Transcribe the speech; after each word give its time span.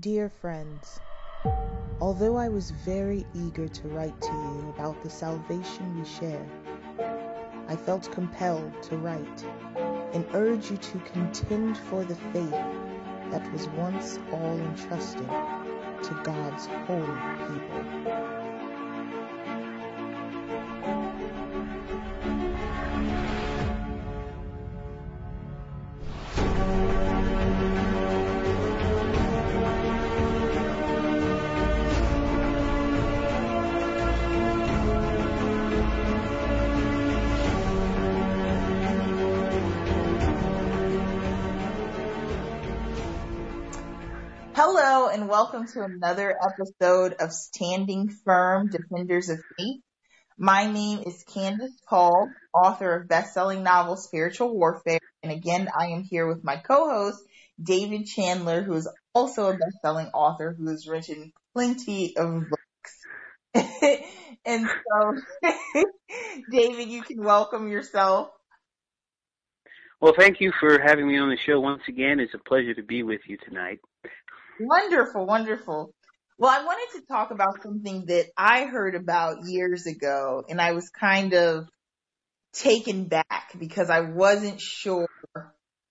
Dear 0.00 0.28
friends, 0.28 1.00
although 2.00 2.36
I 2.36 2.48
was 2.48 2.72
very 2.72 3.24
eager 3.32 3.68
to 3.68 3.88
write 3.88 4.20
to 4.20 4.32
you 4.32 4.68
about 4.74 5.00
the 5.00 5.08
salvation 5.08 5.96
we 5.96 6.04
share, 6.04 6.44
I 7.68 7.76
felt 7.76 8.10
compelled 8.10 8.82
to 8.82 8.96
write 8.96 9.44
and 10.12 10.26
urge 10.34 10.72
you 10.72 10.76
to 10.76 10.98
contend 10.98 11.78
for 11.78 12.04
the 12.04 12.16
faith 12.16 12.50
that 12.50 13.48
was 13.52 13.68
once 13.68 14.18
all 14.32 14.58
entrusted 14.58 15.28
to 15.28 16.20
God's 16.24 16.66
holy 16.66 17.06
people. 17.46 18.35
Welcome 45.46 45.68
to 45.68 45.84
another 45.84 46.36
episode 46.42 47.14
of 47.20 47.32
Standing 47.32 48.08
Firm 48.24 48.68
Defenders 48.68 49.28
of 49.28 49.38
Faith. 49.56 49.80
My 50.36 50.68
name 50.68 51.04
is 51.06 51.22
Candace 51.22 51.78
Paul, 51.88 52.30
author 52.52 52.96
of 52.96 53.06
best-selling 53.08 53.62
novel 53.62 53.96
Spiritual 53.96 54.58
Warfare, 54.58 54.98
and 55.22 55.30
again 55.30 55.68
I 55.72 55.90
am 55.90 56.02
here 56.02 56.26
with 56.26 56.42
my 56.42 56.56
co-host 56.56 57.22
David 57.62 58.06
Chandler, 58.06 58.62
who 58.62 58.72
is 58.72 58.88
also 59.14 59.48
a 59.48 59.56
best-selling 59.56 60.08
author 60.08 60.52
who 60.58 60.66
has 60.68 60.88
written 60.88 61.32
plenty 61.54 62.16
of 62.16 62.42
books. 62.50 63.70
and 64.44 64.68
so, 64.68 65.52
David, 66.50 66.88
you 66.88 67.02
can 67.02 67.22
welcome 67.22 67.68
yourself. 67.68 68.30
Well, 70.00 70.14
thank 70.18 70.40
you 70.40 70.52
for 70.58 70.80
having 70.84 71.06
me 71.06 71.18
on 71.18 71.30
the 71.30 71.38
show 71.46 71.60
once 71.60 71.82
again. 71.88 72.18
It's 72.18 72.34
a 72.34 72.38
pleasure 72.38 72.74
to 72.74 72.82
be 72.82 73.04
with 73.04 73.20
you 73.28 73.38
tonight. 73.48 73.78
Wonderful, 74.58 75.26
wonderful. 75.26 75.92
Well, 76.38 76.50
I 76.50 76.64
wanted 76.64 77.00
to 77.00 77.06
talk 77.06 77.30
about 77.30 77.62
something 77.62 78.06
that 78.06 78.26
I 78.36 78.64
heard 78.64 78.94
about 78.94 79.46
years 79.46 79.86
ago 79.86 80.44
and 80.48 80.60
I 80.60 80.72
was 80.72 80.88
kind 80.90 81.32
of 81.32 81.66
taken 82.52 83.04
back 83.04 83.52
because 83.58 83.90
I 83.90 84.00
wasn't 84.00 84.60
sure 84.60 85.08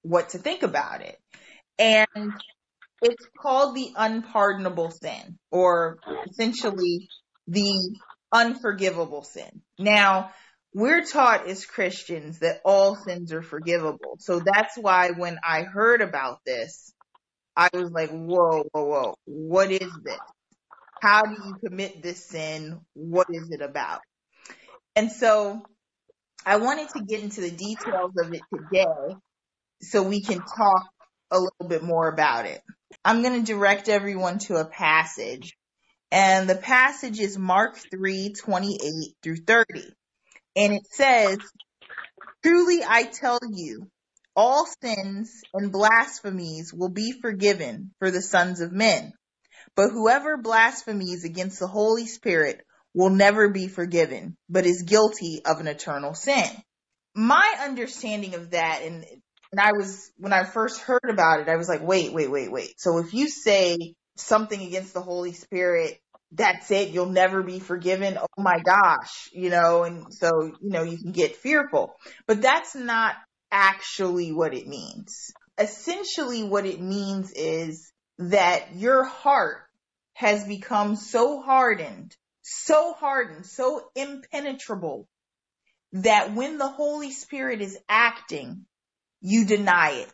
what 0.01 0.29
to 0.29 0.37
think 0.37 0.63
about 0.63 1.01
it. 1.01 1.17
And 1.79 2.07
it's 3.01 3.27
called 3.39 3.75
the 3.75 3.91
unpardonable 3.95 4.91
sin 4.91 5.37
or 5.51 5.99
essentially 6.29 7.09
the 7.47 7.97
unforgivable 8.31 9.23
sin. 9.23 9.61
Now, 9.77 10.31
we're 10.73 11.05
taught 11.05 11.47
as 11.47 11.65
Christians 11.65 12.39
that 12.39 12.61
all 12.65 12.95
sins 12.95 13.31
are 13.31 13.41
forgivable. 13.41 14.17
So 14.19 14.41
that's 14.41 14.77
why 14.77 15.11
when 15.11 15.37
I 15.43 15.61
heard 15.63 16.01
about 16.01 16.39
this, 16.45 16.93
I 17.55 17.69
was 17.73 17.91
like, 17.91 18.09
whoa, 18.11 18.63
whoa, 18.71 18.83
whoa, 18.83 19.15
what 19.25 19.71
is 19.71 19.91
this? 20.03 20.19
How 21.01 21.23
do 21.23 21.35
you 21.45 21.55
commit 21.65 22.01
this 22.01 22.25
sin? 22.25 22.79
What 22.93 23.27
is 23.29 23.49
it 23.51 23.61
about? 23.61 24.01
And 24.95 25.11
so 25.11 25.61
I 26.45 26.57
wanted 26.57 26.89
to 26.89 27.03
get 27.03 27.21
into 27.21 27.41
the 27.41 27.51
details 27.51 28.11
of 28.17 28.33
it 28.33 28.41
today 28.53 29.15
so 29.81 30.03
we 30.03 30.21
can 30.21 30.39
talk 30.39 30.89
a 31.31 31.39
little 31.39 31.67
bit 31.67 31.83
more 31.83 32.07
about 32.07 32.45
it. 32.45 32.61
I'm 33.03 33.21
going 33.21 33.43
to 33.43 33.53
direct 33.53 33.89
everyone 33.89 34.39
to 34.39 34.55
a 34.55 34.65
passage 34.65 35.53
and 36.11 36.49
the 36.49 36.55
passage 36.55 37.19
is 37.19 37.37
Mark 37.37 37.77
3, 37.91 38.33
28 38.33 39.15
through 39.21 39.37
30. 39.37 39.83
And 40.55 40.73
it 40.73 40.87
says, 40.91 41.37
truly 42.43 42.81
I 42.87 43.03
tell 43.03 43.39
you, 43.51 43.87
all 44.35 44.67
sins 44.81 45.31
and 45.53 45.71
blasphemies 45.71 46.73
will 46.73 46.89
be 46.89 47.13
forgiven 47.21 47.91
for 47.99 48.11
the 48.11 48.21
sons 48.21 48.61
of 48.61 48.71
men. 48.71 49.13
But 49.75 49.89
whoever 49.91 50.37
blasphemies 50.37 51.23
against 51.23 51.59
the 51.59 51.67
Holy 51.67 52.07
Spirit 52.07 52.61
will 52.93 53.09
never 53.09 53.49
be 53.49 53.67
forgiven, 53.67 54.37
but 54.49 54.65
is 54.65 54.83
guilty 54.83 55.41
of 55.45 55.59
an 55.59 55.67
eternal 55.67 56.13
sin. 56.13 56.49
My 57.13 57.55
understanding 57.61 58.35
of 58.35 58.51
that, 58.51 58.81
and, 58.83 59.05
and 59.51 59.59
I 59.59 59.71
was, 59.73 60.11
when 60.17 60.33
I 60.33 60.43
first 60.43 60.81
heard 60.81 61.09
about 61.09 61.41
it, 61.41 61.49
I 61.49 61.57
was 61.57 61.67
like, 61.67 61.81
wait, 61.81 62.13
wait, 62.13 62.31
wait, 62.31 62.51
wait. 62.51 62.79
So 62.79 62.99
if 62.99 63.13
you 63.13 63.29
say 63.29 63.95
something 64.17 64.61
against 64.61 64.93
the 64.93 65.01
Holy 65.01 65.33
Spirit, 65.33 65.97
that's 66.31 66.71
it, 66.71 66.89
you'll 66.89 67.05
never 67.07 67.43
be 67.43 67.59
forgiven. 67.59 68.17
Oh 68.17 68.41
my 68.41 68.59
gosh, 68.65 69.29
you 69.31 69.49
know, 69.49 69.83
and 69.83 70.13
so, 70.13 70.29
you 70.61 70.69
know, 70.69 70.83
you 70.83 70.97
can 70.97 71.11
get 71.11 71.37
fearful. 71.37 71.95
But 72.27 72.41
that's 72.41 72.75
not 72.75 73.15
actually 73.55 74.33
what 74.33 74.53
it 74.53 74.67
means. 74.67 75.31
Essentially 75.57 76.43
what 76.43 76.65
it 76.65 76.81
means 76.81 77.31
is 77.31 77.89
that 78.19 78.75
your 78.75 79.05
heart 79.05 79.61
has 80.13 80.43
become 80.45 80.97
so 80.97 81.41
hardened, 81.41 82.13
so 82.41 82.91
hardened, 82.91 83.45
so 83.45 83.81
impenetrable 83.95 85.07
that 85.93 86.33
when 86.33 86.57
the 86.57 86.67
Holy 86.67 87.11
Spirit 87.11 87.61
is 87.61 87.77
acting, 87.87 88.65
you 89.21 89.45
deny 89.45 89.91
it. 89.91 90.11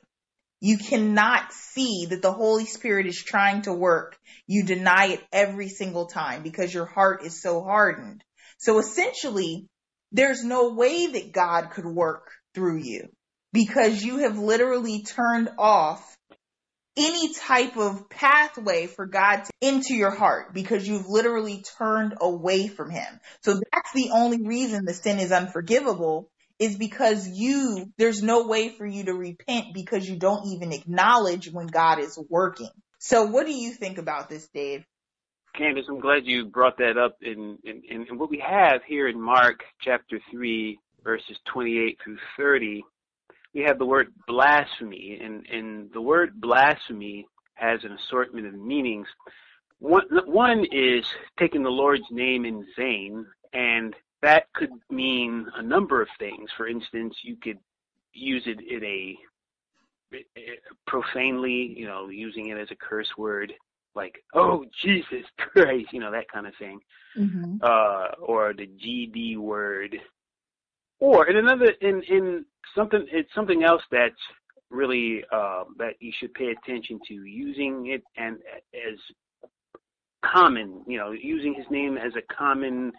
You 0.59 0.77
cannot 0.77 1.51
see 1.51 2.05
that 2.11 2.21
the 2.21 2.31
Holy 2.31 2.65
Spirit 2.65 3.07
is 3.07 3.17
trying 3.17 3.63
to 3.63 3.73
work. 3.73 4.19
You 4.45 4.63
deny 4.65 5.07
it 5.07 5.21
every 5.31 5.69
single 5.69 6.05
time 6.05 6.43
because 6.43 6.71
your 6.71 6.85
heart 6.85 7.25
is 7.25 7.41
so 7.41 7.63
hardened. 7.63 8.23
So 8.59 8.77
essentially, 8.77 9.67
there's 10.11 10.43
no 10.43 10.73
way 10.75 11.07
that 11.07 11.31
God 11.31 11.71
could 11.71 11.87
work 11.87 12.29
through 12.53 12.77
you 12.77 13.09
because 13.53 14.03
you 14.03 14.19
have 14.19 14.37
literally 14.37 15.03
turned 15.03 15.49
off 15.57 16.15
any 16.97 17.33
type 17.33 17.77
of 17.77 18.09
pathway 18.09 18.87
for 18.87 19.05
God 19.05 19.43
to, 19.45 19.51
into 19.61 19.93
your 19.93 20.11
heart 20.11 20.53
because 20.53 20.87
you've 20.87 21.07
literally 21.07 21.63
turned 21.77 22.15
away 22.19 22.67
from 22.67 22.89
him. 22.89 23.19
So 23.41 23.53
that's 23.53 23.93
the 23.93 24.11
only 24.11 24.45
reason 24.45 24.85
the 24.85 24.93
sin 24.93 25.19
is 25.19 25.31
unforgivable 25.31 26.29
is 26.59 26.77
because 26.77 27.27
you, 27.27 27.91
there's 27.97 28.21
no 28.21 28.45
way 28.47 28.69
for 28.69 28.85
you 28.85 29.05
to 29.05 29.13
repent 29.13 29.73
because 29.73 30.07
you 30.07 30.17
don't 30.17 30.47
even 30.47 30.73
acknowledge 30.73 31.51
when 31.51 31.67
God 31.67 31.99
is 31.99 32.19
working. 32.29 32.69
So 32.99 33.25
what 33.25 33.47
do 33.47 33.53
you 33.53 33.71
think 33.71 33.97
about 33.97 34.29
this, 34.29 34.47
Dave? 34.53 34.85
Candace, 35.55 35.85
I'm 35.89 35.99
glad 35.99 36.25
you 36.25 36.45
brought 36.45 36.77
that 36.77 36.97
up. 36.97 37.17
In, 37.21 37.57
in, 37.63 38.05
in 38.09 38.17
what 38.17 38.29
we 38.29 38.43
have 38.47 38.81
here 38.87 39.07
in 39.07 39.19
Mark 39.19 39.61
chapter 39.81 40.19
3, 40.31 40.77
verses 41.03 41.37
28 41.51 41.97
through 42.03 42.17
30, 42.37 42.83
we 43.53 43.61
have 43.61 43.79
the 43.79 43.85
word 43.85 44.13
blasphemy, 44.27 45.19
and, 45.21 45.45
and 45.47 45.91
the 45.93 46.01
word 46.01 46.39
blasphemy 46.39 47.27
has 47.55 47.83
an 47.83 47.91
assortment 47.91 48.47
of 48.47 48.53
meanings. 48.53 49.07
One, 49.79 50.05
one 50.25 50.65
is 50.71 51.05
taking 51.37 51.63
the 51.63 51.69
Lord's 51.69 52.09
name 52.11 52.45
in 52.45 52.65
vain, 52.77 53.25
and 53.53 53.95
that 54.21 54.45
could 54.53 54.71
mean 54.89 55.47
a 55.55 55.61
number 55.61 56.01
of 56.01 56.07
things. 56.19 56.49
For 56.55 56.67
instance, 56.67 57.15
you 57.23 57.35
could 57.41 57.57
use 58.13 58.43
it 58.45 58.59
in 58.61 58.83
a 58.83 59.17
profanely, 60.87 61.73
you 61.75 61.87
know, 61.87 62.09
using 62.09 62.49
it 62.49 62.57
as 62.57 62.69
a 62.71 62.75
curse 62.75 63.09
word, 63.17 63.53
like 63.95 64.23
"Oh 64.33 64.65
Jesus 64.83 65.25
Christ," 65.37 65.87
you 65.91 65.99
know, 65.99 66.11
that 66.11 66.31
kind 66.31 66.47
of 66.47 66.53
thing, 66.59 66.79
mm-hmm. 67.17 67.57
uh, 67.61 68.07
or 68.21 68.53
the 68.53 68.67
GD 68.67 69.37
word, 69.37 69.97
or 71.01 71.27
in 71.27 71.35
another 71.35 71.73
in 71.81 72.01
in 72.03 72.45
something 72.73 73.05
it's 73.11 73.33
something 73.35 73.65
else 73.65 73.81
that's 73.91 74.21
really 74.69 75.25
uh, 75.33 75.65
that 75.77 75.95
you 75.99 76.13
should 76.17 76.33
pay 76.33 76.51
attention 76.51 76.97
to 77.05 77.13
using 77.13 77.87
it 77.87 78.03
and 78.15 78.37
as 78.73 78.97
common 80.23 80.81
you 80.87 80.97
know 80.97 81.11
using 81.11 81.53
his 81.53 81.65
name 81.69 81.97
as 81.97 82.13
a 82.15 82.33
common 82.33 82.93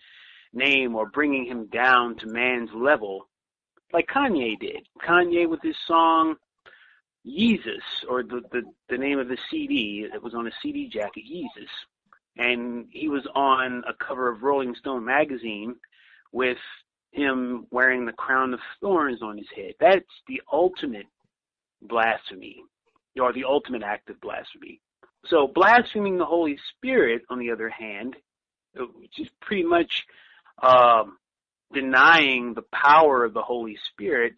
name 0.53 0.95
or 0.95 1.09
bringing 1.09 1.47
him 1.47 1.67
down 1.69 2.15
to 2.17 2.27
man's 2.27 2.69
level 2.75 3.29
like 3.95 4.07
Kanye 4.09 4.59
did. 4.59 4.87
Kanye 5.07 5.49
with 5.49 5.63
his 5.63 5.77
song 5.87 6.35
Yeezus 7.27 8.05
or 8.09 8.23
the, 8.23 8.43
the 8.51 8.63
the 8.91 8.99
name 8.99 9.19
of 9.19 9.29
the 9.29 9.39
CD 9.51 10.07
that 10.11 10.23
was 10.23 10.35
on 10.35 10.47
a 10.47 10.53
CD 10.61 10.89
jacket 10.89 11.25
Yeezus 11.25 11.71
and 12.37 12.87
he 12.91 13.09
was 13.09 13.27
on 13.35 13.85
a 13.89 13.95
cover 13.95 14.29
of 14.29 14.43
Rolling 14.43 14.75
Stone 14.75 15.05
magazine 15.05 15.77
with 16.33 16.59
him 17.13 17.67
wearing 17.71 18.05
the 18.05 18.13
crown 18.13 18.55
of 18.55 18.61
thorns 18.81 19.23
on 19.23 19.39
his 19.39 19.47
head. 19.55 19.75
That's 19.79 20.05
the 20.27 20.43
ultimate 20.51 21.07
blasphemy, 21.81 22.63
or 23.21 23.33
the 23.33 23.45
ultimate 23.45 23.83
act 23.83 24.11
of 24.11 24.21
blasphemy. 24.21 24.81
So 25.27 25.47
blaspheming 25.47 26.19
the 26.19 26.25
Holy 26.25 26.59
Spirit, 26.75 27.23
on 27.31 27.39
the 27.39 27.51
other 27.51 27.69
hand, 27.69 28.17
which 28.75 29.19
is 29.19 29.29
pretty 29.41 29.63
much 29.63 30.07
um, 30.63 31.19
denying 31.73 32.55
the 32.55 32.65
power 32.73 33.25
of 33.25 33.35
the 33.35 33.43
Holy 33.43 33.77
Spirit, 33.91 34.35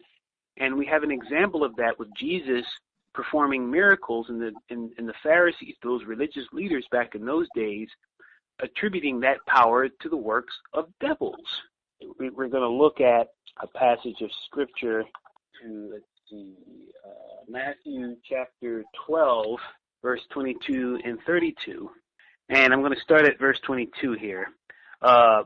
and 0.57 0.75
we 0.75 0.85
have 0.85 1.03
an 1.03 1.11
example 1.11 1.63
of 1.63 1.75
that 1.77 1.97
with 1.97 2.09
Jesus 2.15 2.65
performing 3.13 3.71
miracles 3.71 4.27
in 4.29 4.39
the 4.39 4.51
in, 4.69 4.91
in 4.97 5.05
the 5.05 5.13
Pharisees, 5.23 5.75
those 5.81 6.03
religious 6.03 6.45
leaders 6.51 6.85
back 6.91 7.15
in 7.15 7.25
those 7.25 7.47
days, 7.55 7.87
attributing 8.61 9.21
that 9.21 9.37
power 9.47 9.87
to 9.87 10.09
the 10.09 10.17
works 10.17 10.53
of 10.73 10.87
devils. 10.99 11.61
We're 12.01 12.49
going 12.49 12.63
to 12.63 12.69
look 12.69 12.99
at 12.99 13.27
a 13.61 13.67
passage 13.67 14.21
of 14.21 14.29
scripture 14.45 15.03
to 15.61 15.89
let's 15.93 16.03
see, 16.29 16.55
uh, 17.05 17.43
Matthew 17.47 18.15
chapter 18.27 18.83
12, 19.07 19.59
verse 20.01 20.21
22 20.31 20.99
and 21.05 21.19
32, 21.25 21.89
and 22.49 22.73
I'm 22.73 22.81
going 22.81 22.93
to 22.93 22.99
start 22.99 23.25
at 23.25 23.39
verse 23.39 23.59
22 23.65 24.13
here. 24.13 24.47
Uh, 25.01 25.43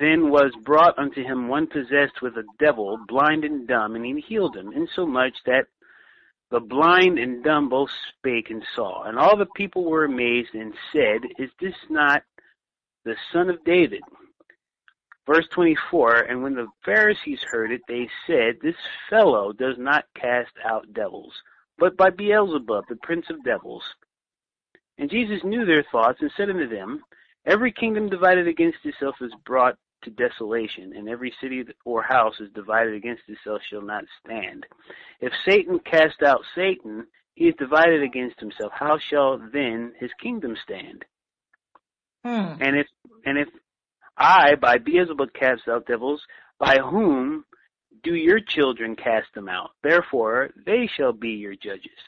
then 0.00 0.30
was 0.30 0.52
brought 0.64 0.98
unto 0.98 1.22
him 1.22 1.48
one 1.48 1.66
possessed 1.66 2.22
with 2.22 2.36
a 2.36 2.44
devil, 2.58 2.98
blind 3.06 3.44
and 3.44 3.68
dumb, 3.68 3.94
and 3.94 4.04
he 4.04 4.20
healed 4.26 4.56
him, 4.56 4.72
insomuch 4.72 5.34
that 5.44 5.66
the 6.50 6.60
blind 6.60 7.18
and 7.18 7.44
dumb 7.44 7.68
both 7.68 7.90
spake 8.18 8.50
and 8.50 8.64
saw. 8.74 9.04
And 9.04 9.18
all 9.18 9.36
the 9.36 9.46
people 9.54 9.84
were 9.84 10.04
amazed 10.04 10.54
and 10.54 10.72
said, 10.92 11.20
Is 11.38 11.50
this 11.60 11.74
not 11.88 12.22
the 13.04 13.14
son 13.32 13.50
of 13.50 13.62
David? 13.64 14.02
Verse 15.26 15.46
24 15.52 16.16
And 16.22 16.42
when 16.42 16.54
the 16.54 16.68
Pharisees 16.84 17.40
heard 17.50 17.72
it, 17.72 17.82
they 17.88 18.08
said, 18.26 18.56
This 18.62 18.76
fellow 19.08 19.52
does 19.52 19.76
not 19.78 20.04
cast 20.14 20.52
out 20.64 20.92
devils, 20.92 21.32
but 21.78 21.96
by 21.96 22.10
Beelzebub, 22.10 22.84
the 22.88 22.96
prince 23.02 23.26
of 23.30 23.44
devils. 23.44 23.82
And 24.98 25.10
Jesus 25.10 25.40
knew 25.44 25.64
their 25.64 25.84
thoughts 25.90 26.18
and 26.20 26.30
said 26.36 26.50
unto 26.50 26.68
them, 26.68 27.02
Every 27.46 27.72
kingdom 27.72 28.08
divided 28.08 28.46
against 28.46 28.78
itself 28.84 29.16
is 29.20 29.32
brought 29.46 29.76
to 30.02 30.10
desolation, 30.10 30.92
and 30.96 31.08
every 31.08 31.32
city 31.40 31.64
or 31.84 32.02
house 32.02 32.34
is 32.40 32.48
divided 32.54 32.94
against 32.94 33.22
itself 33.28 33.60
shall 33.68 33.82
not 33.82 34.04
stand. 34.24 34.66
If 35.20 35.32
Satan 35.44 35.78
cast 35.80 36.22
out 36.22 36.40
Satan, 36.54 37.06
he 37.34 37.48
is 37.48 37.54
divided 37.58 38.02
against 38.02 38.40
himself. 38.40 38.72
How 38.74 38.98
shall 38.98 39.38
then 39.52 39.92
his 39.98 40.10
kingdom 40.22 40.56
stand? 40.62 41.04
Hmm. 42.24 42.62
And 42.62 42.76
if 42.76 42.86
and 43.24 43.38
if 43.38 43.48
I 44.20 44.54
by 44.56 44.78
Beelzebub 44.78 45.32
cast 45.32 45.62
out 45.66 45.86
devils, 45.86 46.20
by 46.58 46.76
whom 46.78 47.44
do 48.02 48.14
your 48.14 48.38
children 48.40 48.94
cast 48.94 49.28
them 49.34 49.48
out? 49.48 49.70
Therefore 49.82 50.50
they 50.66 50.88
shall 50.96 51.12
be 51.12 51.30
your 51.30 51.54
judges. 51.54 51.98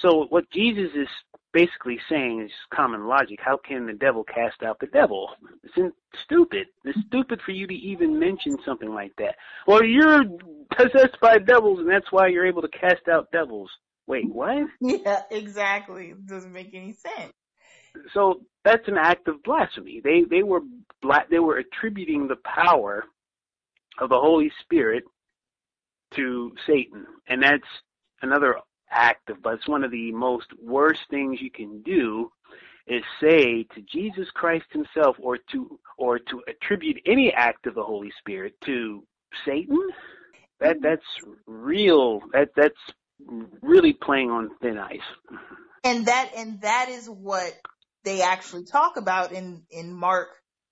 So 0.00 0.26
what 0.28 0.50
Jesus 0.50 0.90
is 0.94 1.08
basically 1.52 1.98
saying 2.08 2.42
is 2.42 2.50
common 2.74 3.06
logic. 3.06 3.38
How 3.40 3.56
can 3.56 3.86
the 3.86 3.92
devil 3.92 4.24
cast 4.24 4.62
out 4.62 4.80
the 4.80 4.86
devil? 4.86 5.30
It's 5.62 5.94
stupid. 6.24 6.66
It's 6.84 6.98
stupid 7.06 7.40
for 7.44 7.52
you 7.52 7.66
to 7.66 7.74
even 7.74 8.18
mention 8.18 8.56
something 8.64 8.92
like 8.92 9.12
that. 9.18 9.36
Well, 9.66 9.84
you're 9.84 10.24
possessed 10.76 11.20
by 11.20 11.38
devils, 11.38 11.78
and 11.80 11.90
that's 11.90 12.10
why 12.10 12.28
you're 12.28 12.46
able 12.46 12.62
to 12.62 12.68
cast 12.68 13.06
out 13.10 13.30
devils. 13.32 13.70
Wait, 14.06 14.28
what? 14.28 14.66
Yeah, 14.80 15.22
exactly. 15.30 16.10
It 16.10 16.26
doesn't 16.26 16.52
make 16.52 16.74
any 16.74 16.92
sense. 16.92 17.32
So 18.14 18.40
that's 18.64 18.88
an 18.88 18.96
act 18.96 19.28
of 19.28 19.42
blasphemy. 19.42 20.00
They 20.02 20.22
they 20.22 20.42
were 20.42 20.60
bla- 21.00 21.26
they 21.30 21.38
were 21.38 21.58
attributing 21.58 22.28
the 22.28 22.36
power 22.36 23.04
of 23.98 24.08
the 24.08 24.18
Holy 24.18 24.50
Spirit 24.62 25.04
to 26.12 26.52
Satan, 26.66 27.06
and 27.26 27.42
that's 27.42 27.66
another 28.22 28.56
active, 28.90 29.36
but 29.42 29.54
it's 29.54 29.68
one 29.68 29.84
of 29.84 29.90
the 29.90 30.12
most 30.12 30.46
worst 30.62 31.00
things 31.10 31.40
you 31.40 31.50
can 31.50 31.82
do 31.82 32.30
is 32.86 33.02
say 33.20 33.64
to 33.74 33.80
Jesus 33.82 34.28
Christ 34.34 34.66
himself 34.70 35.16
or 35.20 35.38
to 35.52 35.78
or 35.96 36.18
to 36.18 36.42
attribute 36.48 37.00
any 37.06 37.32
act 37.32 37.66
of 37.66 37.74
the 37.74 37.82
Holy 37.82 38.12
Spirit 38.18 38.54
to 38.62 39.04
Satan. 39.44 39.78
That 40.60 40.76
mm-hmm. 40.76 40.84
that's 40.84 41.06
real 41.46 42.20
that 42.32 42.50
that's 42.56 42.74
really 43.60 43.92
playing 43.92 44.30
on 44.30 44.50
thin 44.60 44.78
ice. 44.78 44.98
And 45.84 46.06
that 46.06 46.30
and 46.36 46.60
that 46.62 46.88
is 46.88 47.08
what 47.08 47.54
they 48.04 48.22
actually 48.22 48.64
talk 48.64 48.96
about 48.96 49.32
in 49.32 49.62
in 49.70 49.92
Mark 49.92 50.28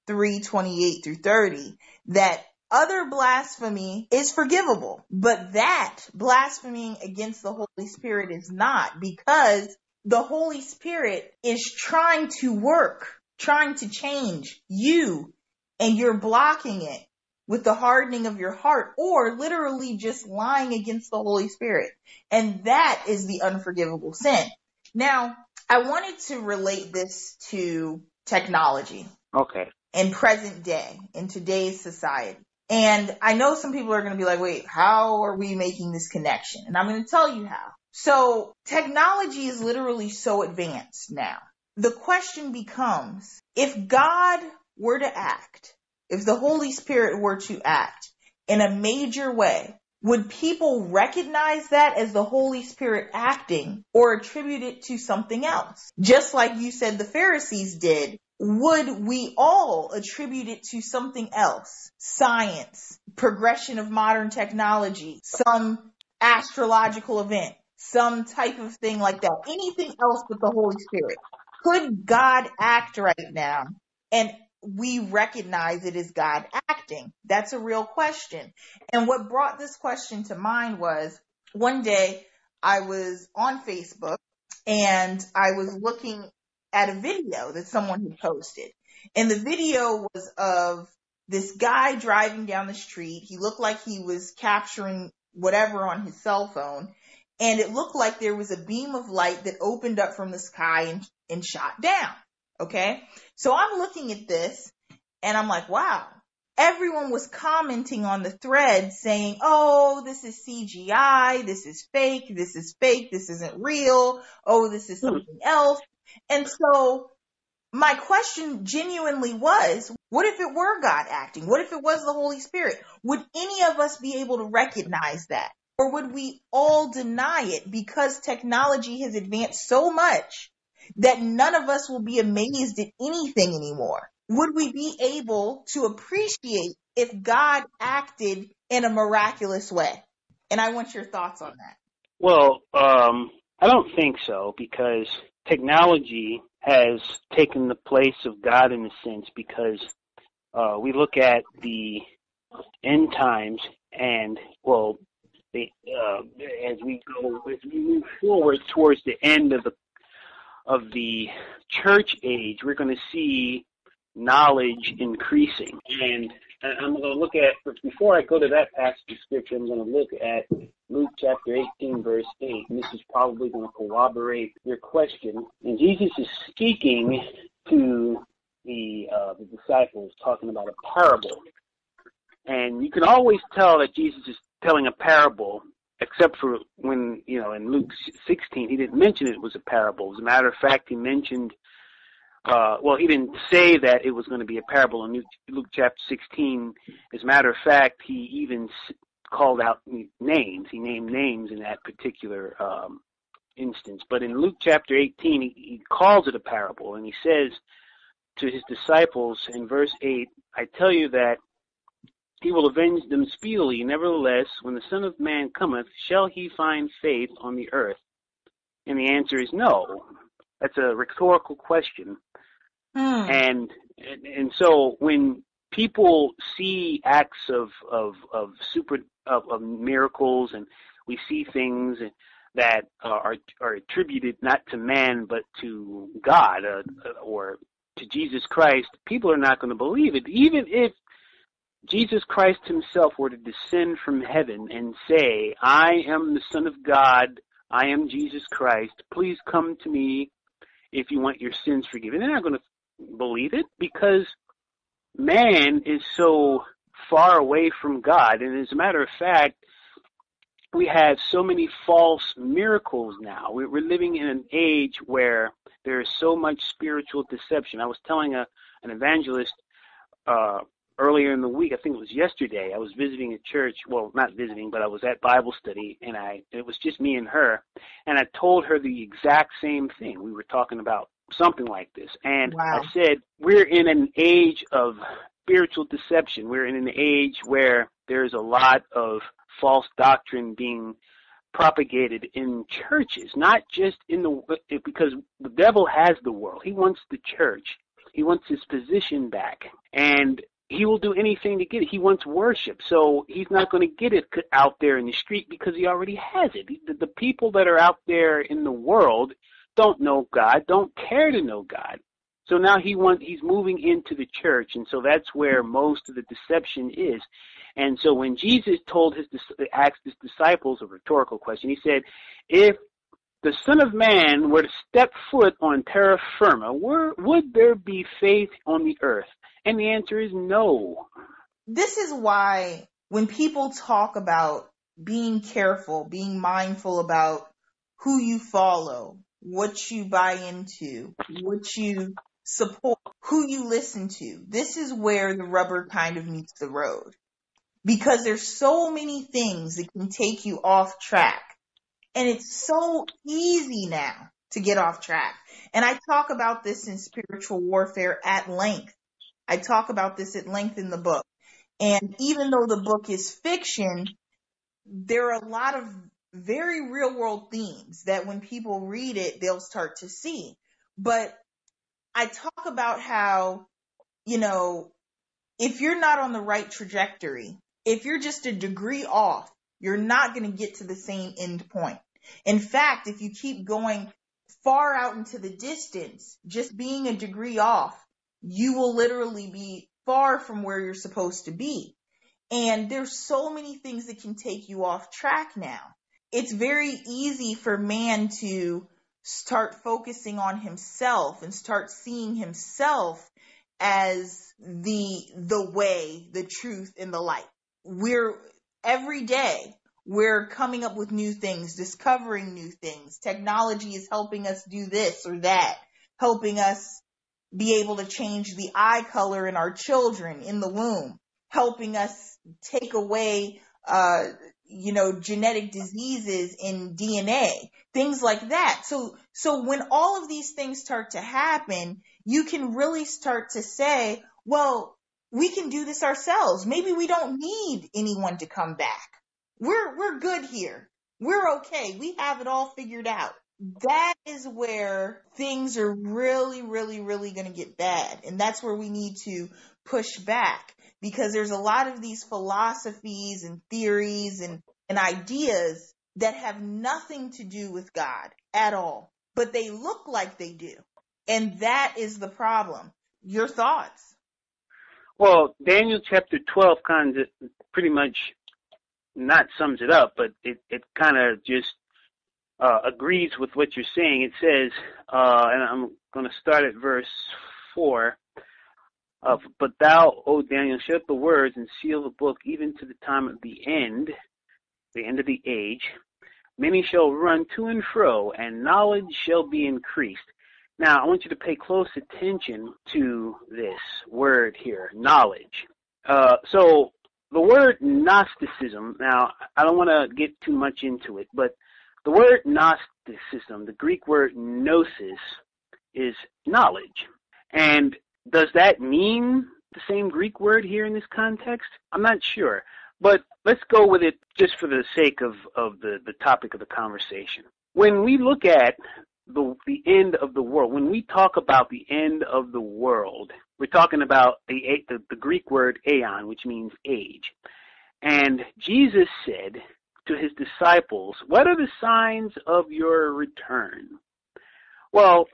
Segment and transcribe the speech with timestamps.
[0.08, 8.30] 3:28 through 30 that other blasphemy is forgivable, but that blaspheming against the Holy Spirit
[8.30, 15.32] is not because the Holy Spirit is trying to work, trying to change you,
[15.78, 17.00] and you're blocking it
[17.46, 21.90] with the hardening of your heart or literally just lying against the Holy Spirit.
[22.30, 24.46] And that is the unforgivable sin.
[24.94, 25.36] Now,
[25.70, 29.06] I wanted to relate this to technology.
[29.32, 29.68] Okay.
[29.94, 32.40] In present day, in today's society.
[32.68, 35.92] And I know some people are going to be like, wait, how are we making
[35.92, 36.62] this connection?
[36.66, 37.68] And I'm going to tell you how.
[37.92, 41.38] So technology is literally so advanced now.
[41.76, 44.40] The question becomes, if God
[44.76, 45.74] were to act,
[46.08, 48.10] if the Holy Spirit were to act
[48.48, 54.62] in a major way, would people recognize that as the Holy Spirit acting or attribute
[54.62, 55.92] it to something else?
[56.00, 61.90] Just like you said the Pharisees did would we all attribute it to something else?
[61.98, 65.92] Science, progression of modern technology, some
[66.22, 69.42] astrological event, some type of thing like that.
[69.46, 71.18] Anything else but the Holy Spirit.
[71.62, 73.64] Could God act right now
[74.10, 74.30] and
[74.62, 77.12] we recognize it as God acting?
[77.24, 78.52] That's a real question.
[78.92, 81.18] And what brought this question to mind was
[81.52, 82.26] one day
[82.62, 84.18] I was on Facebook
[84.66, 86.24] and I was looking
[86.72, 88.70] at a video that someone had posted.
[89.16, 90.88] And the video was of
[91.28, 93.22] this guy driving down the street.
[93.26, 96.88] He looked like he was capturing whatever on his cell phone.
[97.38, 100.38] And it looked like there was a beam of light that opened up from the
[100.38, 102.12] sky and, and shot down.
[102.60, 103.00] Okay.
[103.36, 104.70] So I'm looking at this
[105.22, 106.06] and I'm like, wow.
[106.58, 111.46] Everyone was commenting on the thread saying, oh, this is CGI.
[111.46, 112.24] This is fake.
[112.36, 113.10] This is fake.
[113.10, 114.20] This isn't real.
[114.46, 115.06] Oh, this is hmm.
[115.06, 115.80] something else.
[116.28, 117.10] And so
[117.72, 121.46] my question genuinely was, what if it were God acting?
[121.46, 122.76] What if it was the Holy Spirit?
[123.04, 125.52] Would any of us be able to recognize that?
[125.78, 130.50] Or would we all deny it because technology has advanced so much
[130.96, 134.08] that none of us will be amazed at anything anymore?
[134.28, 140.04] Would we be able to appreciate if God acted in a miraculous way?
[140.50, 141.76] And I want your thoughts on that.
[142.18, 143.30] Well, um,
[143.60, 145.08] I don't think so because
[145.48, 147.00] technology has
[147.34, 149.80] taken the place of God in a sense because
[150.52, 152.00] uh, we look at the
[152.84, 153.60] end times
[153.92, 154.98] and well,
[155.54, 156.20] uh,
[156.68, 159.72] as we go as we move forward towards the end of the
[160.70, 161.28] of the
[161.68, 163.66] church age, we're going to see
[164.14, 169.16] knowledge increasing, and I'm going to look at, before I go to that passage of
[169.24, 170.44] scripture, I'm going to look at
[170.88, 172.66] Luke chapter 18, verse 8.
[172.68, 175.46] And this is probably going to corroborate your question.
[175.64, 177.24] And Jesus is speaking
[177.70, 178.22] to
[178.64, 181.42] the, uh, the disciples, talking about a parable.
[182.46, 185.62] And you can always tell that Jesus is telling a parable,
[186.00, 187.90] except for when, you know, in Luke
[188.26, 190.12] 16, he didn't mention it was a parable.
[190.12, 191.52] As a matter of fact, he mentioned
[192.44, 195.66] uh, well, he didn't say that it was going to be a parable in Luke
[195.72, 196.72] chapter 16.
[197.12, 198.68] As a matter of fact, he even
[199.30, 199.80] called out
[200.20, 200.66] names.
[200.70, 203.00] He named names in that particular um,
[203.56, 204.02] instance.
[204.08, 207.52] But in Luke chapter 18, he, he calls it a parable, and he says
[208.38, 211.36] to his disciples in verse 8, I tell you that
[212.40, 213.84] he will avenge them speedily.
[213.84, 217.98] Nevertheless, when the Son of Man cometh, shall he find faith on the earth?
[218.86, 220.04] And the answer is no.
[220.60, 222.16] That's a rhetorical question.
[222.94, 223.30] Hmm.
[223.30, 230.50] And, and and so when people see acts of of of super of, of miracles
[230.54, 230.66] and
[231.06, 231.98] we see things
[232.54, 236.82] that are are attributed not to man but to God uh,
[237.22, 237.58] or
[237.98, 240.92] to Jesus Christ, people are not going to believe it, even if
[241.88, 246.82] Jesus Christ himself were to descend from heaven and say, I am the Son of
[246.82, 250.30] God, I am Jesus Christ, please come to me
[250.92, 252.20] if you want your sins forgiven.
[252.20, 254.26] They're not going to believe it because
[255.16, 256.64] man is so
[257.08, 258.42] far away from God.
[258.42, 259.56] And as a matter of fact,
[260.72, 263.48] we have so many false miracles now.
[263.50, 265.52] We're living in an age where
[265.84, 267.80] there is so much spiritual deception.
[267.80, 268.46] I was telling a,
[268.82, 269.54] an evangelist
[270.26, 270.60] uh,
[271.00, 274.12] earlier in the week, I think it was yesterday, I was visiting a church, well,
[274.14, 277.26] not visiting, but I was at Bible study and I it was just me and
[277.28, 277.62] her
[278.06, 280.22] and I told her the exact same thing.
[280.22, 282.10] We were talking about something like this.
[282.24, 282.82] And wow.
[282.82, 284.96] I said, we're in an age of
[285.42, 286.48] spiritual deception.
[286.48, 289.20] We're in an age where there's a lot of
[289.60, 290.94] false doctrine being
[291.52, 296.62] propagated in churches, not just in the because the devil has the world.
[296.64, 297.66] He wants the church.
[298.12, 299.64] He wants his position back.
[299.92, 300.40] And
[300.70, 301.88] he will do anything to get it.
[301.88, 305.48] He wants worship, so he's not going to get it out there in the street
[305.50, 306.68] because he already has it.
[306.86, 309.32] The, the people that are out there in the world
[309.74, 311.98] don't know God, don't care to know God.
[312.46, 316.14] So now he wants he's moving into the church, and so that's where most of
[316.14, 317.20] the deception is.
[317.76, 319.26] And so when Jesus told his
[319.72, 322.02] asked his disciples a rhetorical question, he said,
[322.48, 322.76] "If
[323.42, 328.04] the Son of Man were to step foot on terra firma, were, would there be
[328.20, 329.28] faith on the earth?"
[329.64, 331.08] And the answer is no.
[331.66, 334.70] This is why when people talk about
[335.02, 337.46] being careful, being mindful about
[338.00, 344.76] who you follow, what you buy into, what you support, who you listen to, this
[344.76, 347.14] is where the rubber kind of meets the road.
[347.84, 351.42] Because there's so many things that can take you off track.
[352.14, 355.34] And it's so easy now to get off track.
[355.72, 358.94] And I talk about this in spiritual warfare at length
[359.50, 361.26] I talk about this at length in the book.
[361.80, 364.06] And even though the book is fiction,
[364.86, 365.84] there are a lot of
[366.32, 370.54] very real world themes that when people read it, they'll start to see.
[370.96, 371.36] But
[372.14, 373.66] I talk about how,
[374.24, 374.92] you know,
[375.58, 379.50] if you're not on the right trajectory, if you're just a degree off,
[379.80, 381.98] you're not going to get to the same end point.
[382.44, 384.12] In fact, if you keep going
[384.62, 387.94] far out into the distance, just being a degree off
[388.42, 391.94] you will literally be far from where you're supposed to be.
[392.50, 395.80] And there's so many things that can take you off track now.
[396.32, 398.86] It's very easy for man to
[399.22, 403.24] start focusing on himself and start seeing himself
[403.78, 407.46] as the the way, the truth and the light.
[407.84, 408.36] We're
[408.84, 409.74] every day
[410.06, 413.18] we're coming up with new things, discovering new things.
[413.18, 415.78] Technology is helping us do this or that,
[416.18, 417.00] helping us
[417.56, 421.18] be able to change the eye color in our children in the womb,
[421.48, 424.24] helping us take away, uh,
[424.64, 427.52] you know, genetic diseases in DNA,
[427.92, 428.82] things like that.
[428.84, 433.62] So, so when all of these things start to happen, you can really start to
[433.62, 434.96] say, well,
[435.30, 436.66] we can do this ourselves.
[436.66, 439.08] Maybe we don't need anyone to come back.
[439.58, 440.88] We're, we're good here.
[441.20, 441.96] We're okay.
[441.98, 443.32] We have it all figured out
[443.82, 448.20] that is where things are really, really, really going to get bad.
[448.26, 449.48] And that's where we need to
[449.84, 456.34] push back because there's a lot of these philosophies and theories and, and ideas that
[456.34, 460.74] have nothing to do with God at all, but they look like they do.
[461.28, 462.90] And that is the problem.
[463.22, 464.09] Your thoughts?
[465.20, 467.26] Well, Daniel chapter 12 kind of
[467.74, 468.16] pretty much
[469.14, 471.68] not sums it up, but it, it kind of just
[472.58, 474.22] uh, agrees with what you're saying.
[474.22, 474.72] It says,
[475.12, 477.04] uh, and I'm going to start at verse
[477.74, 478.16] 4.
[479.22, 482.94] Uh, but thou, O Daniel, shut the words and seal the book even to the
[483.04, 484.08] time of the end,
[484.94, 485.82] the end of the age.
[486.56, 490.20] Many shall run to and fro, and knowledge shall be increased.
[490.80, 493.78] Now, I want you to pay close attention to this
[494.10, 495.66] word here, knowledge.
[496.08, 496.92] Uh, so,
[497.30, 501.54] the word Gnosticism, now, I don't want to get too much into it, but
[502.06, 505.20] the word Gnosticism, the Greek word gnosis,
[505.92, 506.14] is
[506.46, 507.06] knowledge.
[507.52, 507.94] And
[508.30, 511.68] does that mean the same Greek word here in this context?
[511.92, 512.62] I'm not sure.
[513.02, 516.60] But let's go with it just for the sake of, of the, the topic of
[516.60, 517.44] the conversation.
[517.74, 518.76] When we look at
[519.34, 523.32] the, the end of the world, when we talk about the end of the world,
[523.58, 527.24] we're talking about the, the, the Greek word aeon, which means age.
[528.02, 529.60] And Jesus said
[530.08, 533.88] to his disciples, What are the signs of your return?
[534.92, 535.26] Well,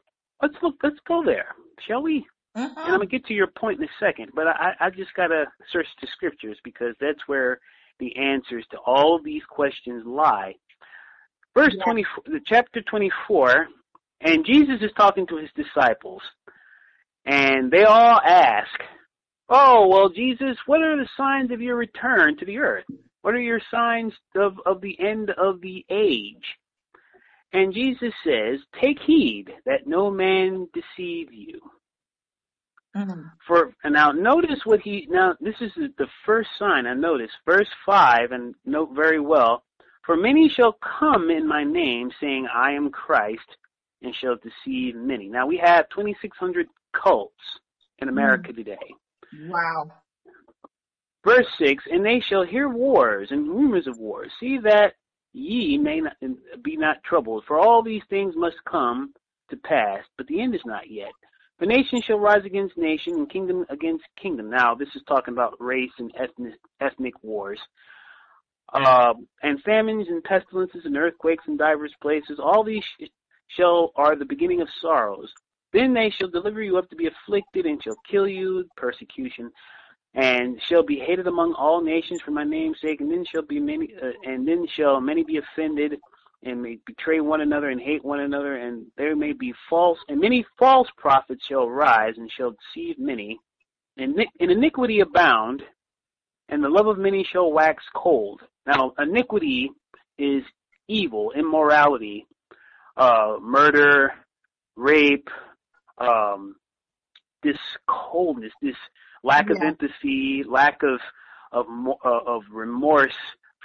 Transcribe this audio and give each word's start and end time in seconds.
let's 0.43 0.57
look, 0.63 0.77
let's 0.83 0.97
go 1.07 1.23
there, 1.25 1.55
shall 1.87 2.03
we? 2.03 2.27
Mm-hmm. 2.57 2.79
And 2.79 2.79
I'm 2.79 2.99
gonna 2.99 3.07
get 3.07 3.25
to 3.27 3.35
your 3.35 3.47
point 3.47 3.79
in 3.79 3.85
a 3.85 3.91
second, 4.01 4.33
but 4.35 4.47
I, 4.47 4.73
I 4.81 4.91
just 4.91 5.15
gotta 5.15 5.45
search 5.73 5.87
the 6.01 6.09
scriptures 6.13 6.59
because 6.65 6.95
that's 7.01 7.21
where 7.27 7.61
the 7.99 8.15
answers 8.17 8.65
to 8.71 8.79
all 8.79 9.17
of 9.17 9.25
these 9.25 9.43
questions 9.49 10.05
lie. 10.07 10.55
Verse 11.55 11.75
yeah. 11.77 11.85
24, 11.85 12.25
chapter 12.47 12.83
24, 12.83 13.69
and 14.21 14.45
Jesus 14.45 14.81
is 14.81 14.93
talking 14.97 15.27
to 15.27 15.37
his 15.37 15.51
disciples, 15.55 16.23
and 17.25 17.71
they 17.71 17.85
all 17.85 18.21
ask, 18.25 18.81
"Oh, 19.49 19.89
well, 19.89 20.09
Jesus, 20.09 20.57
what 20.67 20.83
are 20.83 20.97
the 20.97 21.09
signs 21.17 21.51
of 21.51 21.61
your 21.61 21.77
return 21.77 22.37
to 22.39 22.45
the 22.45 22.59
earth? 22.59 22.87
What 23.23 23.35
are 23.35 23.41
your 23.41 23.61
signs 23.71 24.13
of 24.35 24.61
of 24.67 24.81
the 24.81 24.99
end 25.01 25.31
of 25.31 25.61
the 25.61 25.85
age?" 25.91 26.59
And 27.53 27.73
Jesus 27.73 28.13
says, 28.25 28.61
"Take 28.81 28.99
heed 29.01 29.55
that 29.65 29.87
no 29.87 30.11
man 30.11 30.69
deceive 30.73 31.33
you." 31.33 31.61
Mm-hmm. 32.97 33.23
For 33.47 33.75
now, 33.85 34.11
notice 34.11 34.61
what 34.65 34.81
he 34.81 35.07
now. 35.11 35.37
This 35.41 35.61
is 35.61 35.73
the 35.75 36.09
first 36.25 36.49
sign. 36.59 36.87
I 36.87 36.95
notice 36.95 37.31
verse 37.45 37.69
five, 37.85 38.33
and 38.33 38.55
note 38.65 38.93
very 38.95 39.21
well. 39.21 39.65
For 40.05 40.17
many 40.17 40.49
shall 40.49 40.73
come 40.75 41.31
in 41.31 41.47
my 41.47 41.63
name, 41.63 42.11
saying, 42.21 42.49
"I 42.53 42.73
am 42.73 42.91
Christ," 42.91 43.57
and 44.03 44.15
shall 44.15 44.37
deceive 44.37 44.95
many. 44.95 45.29
Now 45.29 45.47
we 45.47 45.59
have 45.59 45.89
2,600 45.91 46.67
cults 46.93 47.35
in 47.99 48.09
America 48.09 48.53
mm. 48.53 48.57
today. 48.57 48.95
Wow. 49.49 49.91
Verse 51.25 51.47
6 51.59 51.85
And 51.91 52.05
they 52.05 52.21
shall 52.21 52.45
hear 52.45 52.69
wars 52.69 53.29
and 53.31 53.49
rumors 53.49 53.87
of 53.87 53.99
wars. 53.99 54.31
See 54.39 54.59
that 54.63 54.95
ye 55.33 55.77
may 55.77 56.01
not 56.01 56.17
be 56.63 56.77
not 56.77 57.03
troubled, 57.03 57.45
for 57.47 57.59
all 57.59 57.83
these 57.83 58.03
things 58.09 58.35
must 58.37 58.57
come 58.69 59.13
to 59.51 59.57
pass, 59.57 60.01
but 60.17 60.27
the 60.27 60.41
end 60.41 60.55
is 60.55 60.63
not 60.65 60.91
yet. 60.91 61.13
The 61.59 61.67
nation 61.67 62.01
shall 62.03 62.19
rise 62.19 62.45
against 62.45 62.77
nation 62.77 63.15
and 63.15 63.31
kingdom 63.31 63.65
against 63.71 64.05
kingdom. 64.21 64.51
Now, 64.51 64.75
this 64.75 64.89
is 64.95 65.03
talking 65.09 65.33
about 65.33 65.57
race 65.59 65.91
and 65.99 66.13
ethnic, 66.19 66.55
ethnic 66.81 67.15
wars. 67.23 67.61
Uh, 68.73 69.15
and 69.43 69.63
famines 69.63 70.09
and 70.09 70.25
pestilences 70.25 70.83
and 70.85 70.97
earthquakes 70.97 71.45
in 71.47 71.57
divers 71.57 71.95
places. 72.03 72.41
All 72.43 72.65
these 72.65 72.83
shall 73.49 73.93
are 73.97 74.17
the 74.17 74.25
beginning 74.25 74.61
of 74.61 74.69
sorrows. 74.81 75.33
Then 75.73 75.93
they 75.95 76.11
shall 76.11 76.29
deliver 76.29 76.63
you 76.63 76.79
up 76.79 76.89
to 76.91 76.97
be 76.97 77.09
afflicted 77.09 77.67
and 77.67 77.83
shall 77.83 77.97
kill 78.11 78.27
you, 78.27 78.69
persecution, 78.77 79.51
and 80.15 80.61
shall 80.63 80.83
be 80.83 80.99
hated 80.99 81.27
among 81.27 81.55
all 81.55 81.83
nations 81.83 82.21
for 82.23 82.31
my 82.31 82.45
name's 82.45 82.81
sake. 82.81 83.01
And 83.01 83.11
then 83.11 83.25
shall 83.25 83.43
be 83.43 83.61
many, 83.61 83.95
uh, 84.03 84.13
and 84.25 84.47
then 84.47 84.67
shall 84.75 85.01
many 85.01 85.23
be 85.23 85.39
offended 85.39 85.99
and 86.43 86.63
may 86.63 86.79
betray 86.87 87.21
one 87.21 87.41
another 87.41 87.71
and 87.71 87.81
hate 87.81 88.05
one 88.05 88.21
another, 88.21 88.57
and 88.57 88.87
there 88.97 89.17
may 89.17 89.33
be 89.33 89.53
false 89.69 89.99
and 90.09 90.21
many 90.21 90.45
false 90.59 90.89
prophets 90.97 91.45
shall 91.47 91.69
rise 91.69 92.15
and 92.17 92.31
shall 92.31 92.55
deceive 92.75 92.99
many, 92.99 93.39
and 93.97 94.19
in 94.39 94.51
iniquity 94.51 95.01
abound, 95.01 95.63
and 96.49 96.63
the 96.63 96.69
love 96.69 96.87
of 96.87 96.99
many 96.99 97.25
shall 97.25 97.51
wax 97.53 97.83
cold. 97.95 98.41
Now, 98.67 98.93
iniquity 98.99 99.71
is 100.19 100.43
evil, 100.89 101.33
immorality, 101.33 102.26
uh, 102.97 103.37
murder, 103.41 104.13
rape, 104.77 105.29
um, 105.99 106.57
this 107.43 107.59
coldness, 107.89 108.53
this 108.63 108.77
lack 109.23 109.47
yeah. 109.49 109.57
of 109.57 109.63
empathy, 109.63 110.45
lack 110.47 110.83
of 110.83 111.01
of 111.53 111.67
uh, 112.05 112.21
of 112.27 112.43
remorse, 112.51 113.17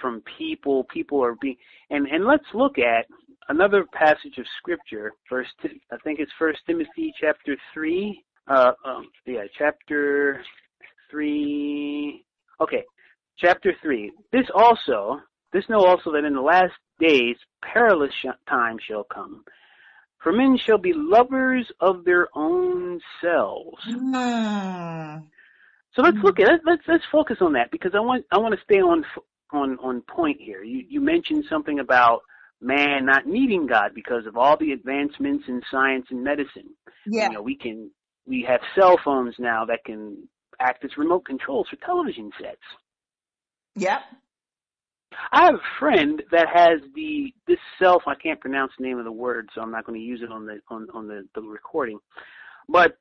from 0.01 0.21
people. 0.37 0.83
People 0.85 1.23
are 1.23 1.35
being 1.39 1.57
and 1.89 2.07
and 2.07 2.25
let's 2.25 2.45
look 2.53 2.77
at 2.79 3.05
another 3.47 3.85
passage 3.93 4.37
of 4.37 4.45
scripture. 4.57 5.13
First, 5.29 5.51
I 5.63 5.97
think 6.03 6.19
it's 6.19 6.31
First 6.37 6.59
Timothy 6.65 7.13
chapter 7.19 7.55
three. 7.73 8.23
Uh, 8.47 8.73
um, 8.83 9.07
yeah, 9.25 9.43
chapter 9.57 10.43
three. 11.09 12.25
Okay, 12.59 12.83
chapter 13.37 13.73
three. 13.81 14.11
This 14.31 14.47
also, 14.53 15.19
this 15.53 15.63
know 15.69 15.85
also 15.85 16.11
that 16.11 16.25
in 16.25 16.33
the 16.33 16.41
last 16.41 16.73
days 17.01 17.35
perilous 17.61 18.13
time 18.47 18.77
shall 18.85 19.03
come. 19.03 19.43
For 20.23 20.31
men 20.31 20.57
shall 20.57 20.77
be 20.77 20.93
lovers 20.93 21.69
of 21.79 22.05
their 22.05 22.27
own 22.35 23.01
selves. 23.21 23.83
Mm. 23.89 25.23
So 25.95 26.01
let's 26.01 26.17
look 26.23 26.39
at 26.39 26.49
it. 26.49 26.61
Let's 26.65 26.83
let's 26.87 27.03
focus 27.11 27.37
on 27.41 27.53
that 27.53 27.71
because 27.71 27.91
I 27.95 27.99
want 27.99 28.25
I 28.31 28.37
want 28.37 28.55
to 28.55 28.61
stay 28.63 28.79
on 28.79 29.03
on 29.51 29.77
on 29.79 30.01
point 30.01 30.39
here. 30.39 30.63
You 30.63 30.85
you 30.87 31.01
mentioned 31.01 31.45
something 31.49 31.79
about 31.79 32.21
man 32.61 33.05
not 33.05 33.25
needing 33.25 33.65
God 33.65 33.91
because 33.95 34.25
of 34.25 34.37
all 34.37 34.55
the 34.57 34.71
advancements 34.71 35.45
in 35.47 35.61
science 35.69 36.05
and 36.11 36.23
medicine. 36.23 36.69
Yeah. 37.05 37.29
You 37.29 37.33
know, 37.33 37.41
we 37.41 37.55
can 37.55 37.89
we 38.27 38.45
have 38.47 38.61
cell 38.75 38.99
phones 39.03 39.35
now 39.39 39.65
that 39.65 39.83
can 39.83 40.27
act 40.59 40.85
as 40.85 40.91
remote 40.97 41.25
controls 41.25 41.67
for 41.69 41.77
television 41.77 42.31
sets. 42.39 42.61
Yep. 43.75 44.01
I 45.31 45.45
have 45.45 45.55
a 45.55 45.79
friend 45.79 46.21
that 46.31 46.47
has 46.53 46.79
the 46.95 47.33
this 47.47 47.59
self 47.79 48.03
I 48.07 48.15
can't 48.15 48.39
pronounce 48.39 48.71
the 48.77 48.85
name 48.85 48.97
of 48.97 49.05
the 49.05 49.11
word, 49.11 49.49
so 49.53 49.61
I'm 49.61 49.71
not 49.71 49.85
going 49.85 49.99
to 49.99 50.05
use 50.05 50.21
it 50.21 50.31
on 50.31 50.45
the 50.45 50.59
on 50.69 50.87
on 50.93 51.07
the, 51.07 51.27
the 51.35 51.41
recording. 51.41 51.99
But 52.69 52.97